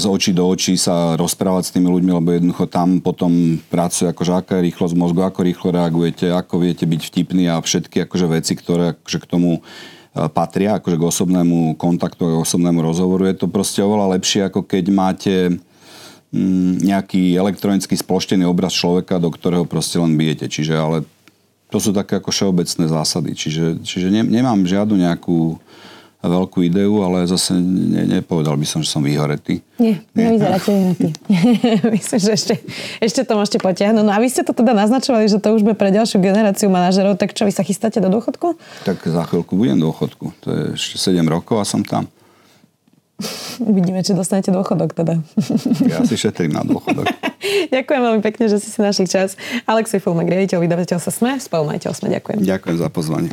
z 0.00 0.04
očí 0.08 0.32
do 0.32 0.48
očí 0.48 0.80
sa 0.80 1.12
rozprávať 1.12 1.68
s 1.68 1.74
tými 1.76 1.92
ľuďmi, 1.92 2.12
lebo 2.16 2.28
jednoducho 2.32 2.64
tam 2.72 3.04
potom 3.04 3.60
pracuje 3.68 4.08
akože 4.08 4.32
aká 4.32 4.56
je 4.56 4.72
rýchlosť 4.72 4.96
mozgu, 4.96 5.20
ako 5.28 5.44
rýchlo 5.44 5.76
reagujete, 5.76 6.32
ako 6.32 6.64
viete 6.64 6.88
byť 6.88 7.00
vtipný 7.04 7.52
a 7.52 7.60
všetky 7.60 8.08
akože 8.08 8.26
veci, 8.32 8.56
ktoré 8.56 8.96
akože 8.96 9.18
k 9.20 9.26
tomu 9.28 9.60
patria, 10.32 10.80
akože 10.80 10.96
k 10.96 11.04
osobnému 11.04 11.76
kontaktu 11.76 12.24
a 12.24 12.40
osobnému 12.40 12.80
rozhovoru. 12.80 13.28
Je 13.28 13.36
to 13.36 13.52
proste 13.52 13.84
oveľa 13.84 14.16
lepšie, 14.16 14.48
ako 14.48 14.64
keď 14.64 14.84
máte 14.88 15.34
mm, 16.32 16.80
nejaký 16.80 17.36
elektronický 17.36 17.92
sploštený 17.92 18.48
obraz 18.48 18.72
človeka, 18.72 19.20
do 19.20 19.28
ktorého 19.28 19.68
proste 19.68 20.00
len 20.00 20.16
bijete. 20.16 20.48
Čiže 20.48 20.72
ale 20.72 21.04
to 21.68 21.76
sú 21.76 21.92
také 21.92 22.16
ako 22.16 22.32
všeobecné 22.32 22.84
zásady. 22.88 23.30
Čiže, 23.36 23.64
čiže 23.84 24.08
ne, 24.08 24.24
nemám 24.24 24.64
žiadnu 24.64 24.96
nejakú 24.96 25.60
veľkú 26.28 26.62
ideu, 26.62 27.02
ale 27.02 27.26
zase 27.26 27.56
ne, 27.56 28.20
nepovedal 28.20 28.54
by 28.54 28.66
som, 28.68 28.80
že 28.84 28.92
som 28.92 29.02
vyhoretý. 29.02 29.64
Nie, 29.80 30.04
nevyzeráte 30.14 30.70
vyhoretý. 30.70 31.08
Myslím, 31.96 32.20
že 32.20 32.30
ešte, 32.36 32.54
ešte 33.02 33.20
to 33.24 33.32
môžete 33.34 33.58
potiahnuť. 33.64 34.04
No 34.04 34.12
a 34.12 34.20
vy 34.20 34.28
ste 34.30 34.46
to 34.46 34.54
teda 34.54 34.76
naznačovali, 34.76 35.26
že 35.26 35.42
to 35.42 35.56
už 35.56 35.64
bude 35.64 35.74
pre 35.74 35.88
ďalšiu 35.90 36.22
generáciu 36.22 36.68
manažerov, 36.70 37.18
tak 37.18 37.34
čo, 37.34 37.48
vy 37.48 37.52
sa 37.56 37.64
chystáte 37.64 37.98
do 37.98 38.12
dôchodku? 38.12 38.54
Tak 38.84 39.02
za 39.02 39.24
chvíľku 39.26 39.56
budem 39.56 39.80
do 39.80 39.90
dôchodku. 39.90 40.36
To 40.44 40.48
je 40.52 40.62
ešte 40.76 41.14
7 41.14 41.24
rokov 41.24 41.56
a 41.56 41.64
som 41.64 41.80
tam. 41.80 42.10
Uvidíme, 43.70 44.04
či 44.04 44.12
dostanete 44.12 44.52
dôchodok 44.52 44.92
teda. 44.92 45.22
Ja 45.90 46.04
si 46.04 46.18
šetrím 46.20 46.52
na 46.52 46.66
dôchodok. 46.66 47.08
Ďakujem 47.72 48.00
veľmi 48.02 48.22
pekne, 48.24 48.50
že 48.50 48.60
si 48.60 48.68
si 48.68 48.78
našli 48.82 49.08
čas. 49.08 49.38
Alexej 49.64 50.02
Fulmek, 50.02 50.28
riaditeľ 50.28 50.60
vydavateľstva 50.66 51.10
SME, 51.12 51.32
spolumajiteľ 51.40 51.90
SME. 51.94 52.08
Ďakujem. 52.20 52.38
Ďakujem 52.44 52.76
za 52.76 52.88
pozvanie. 52.92 53.32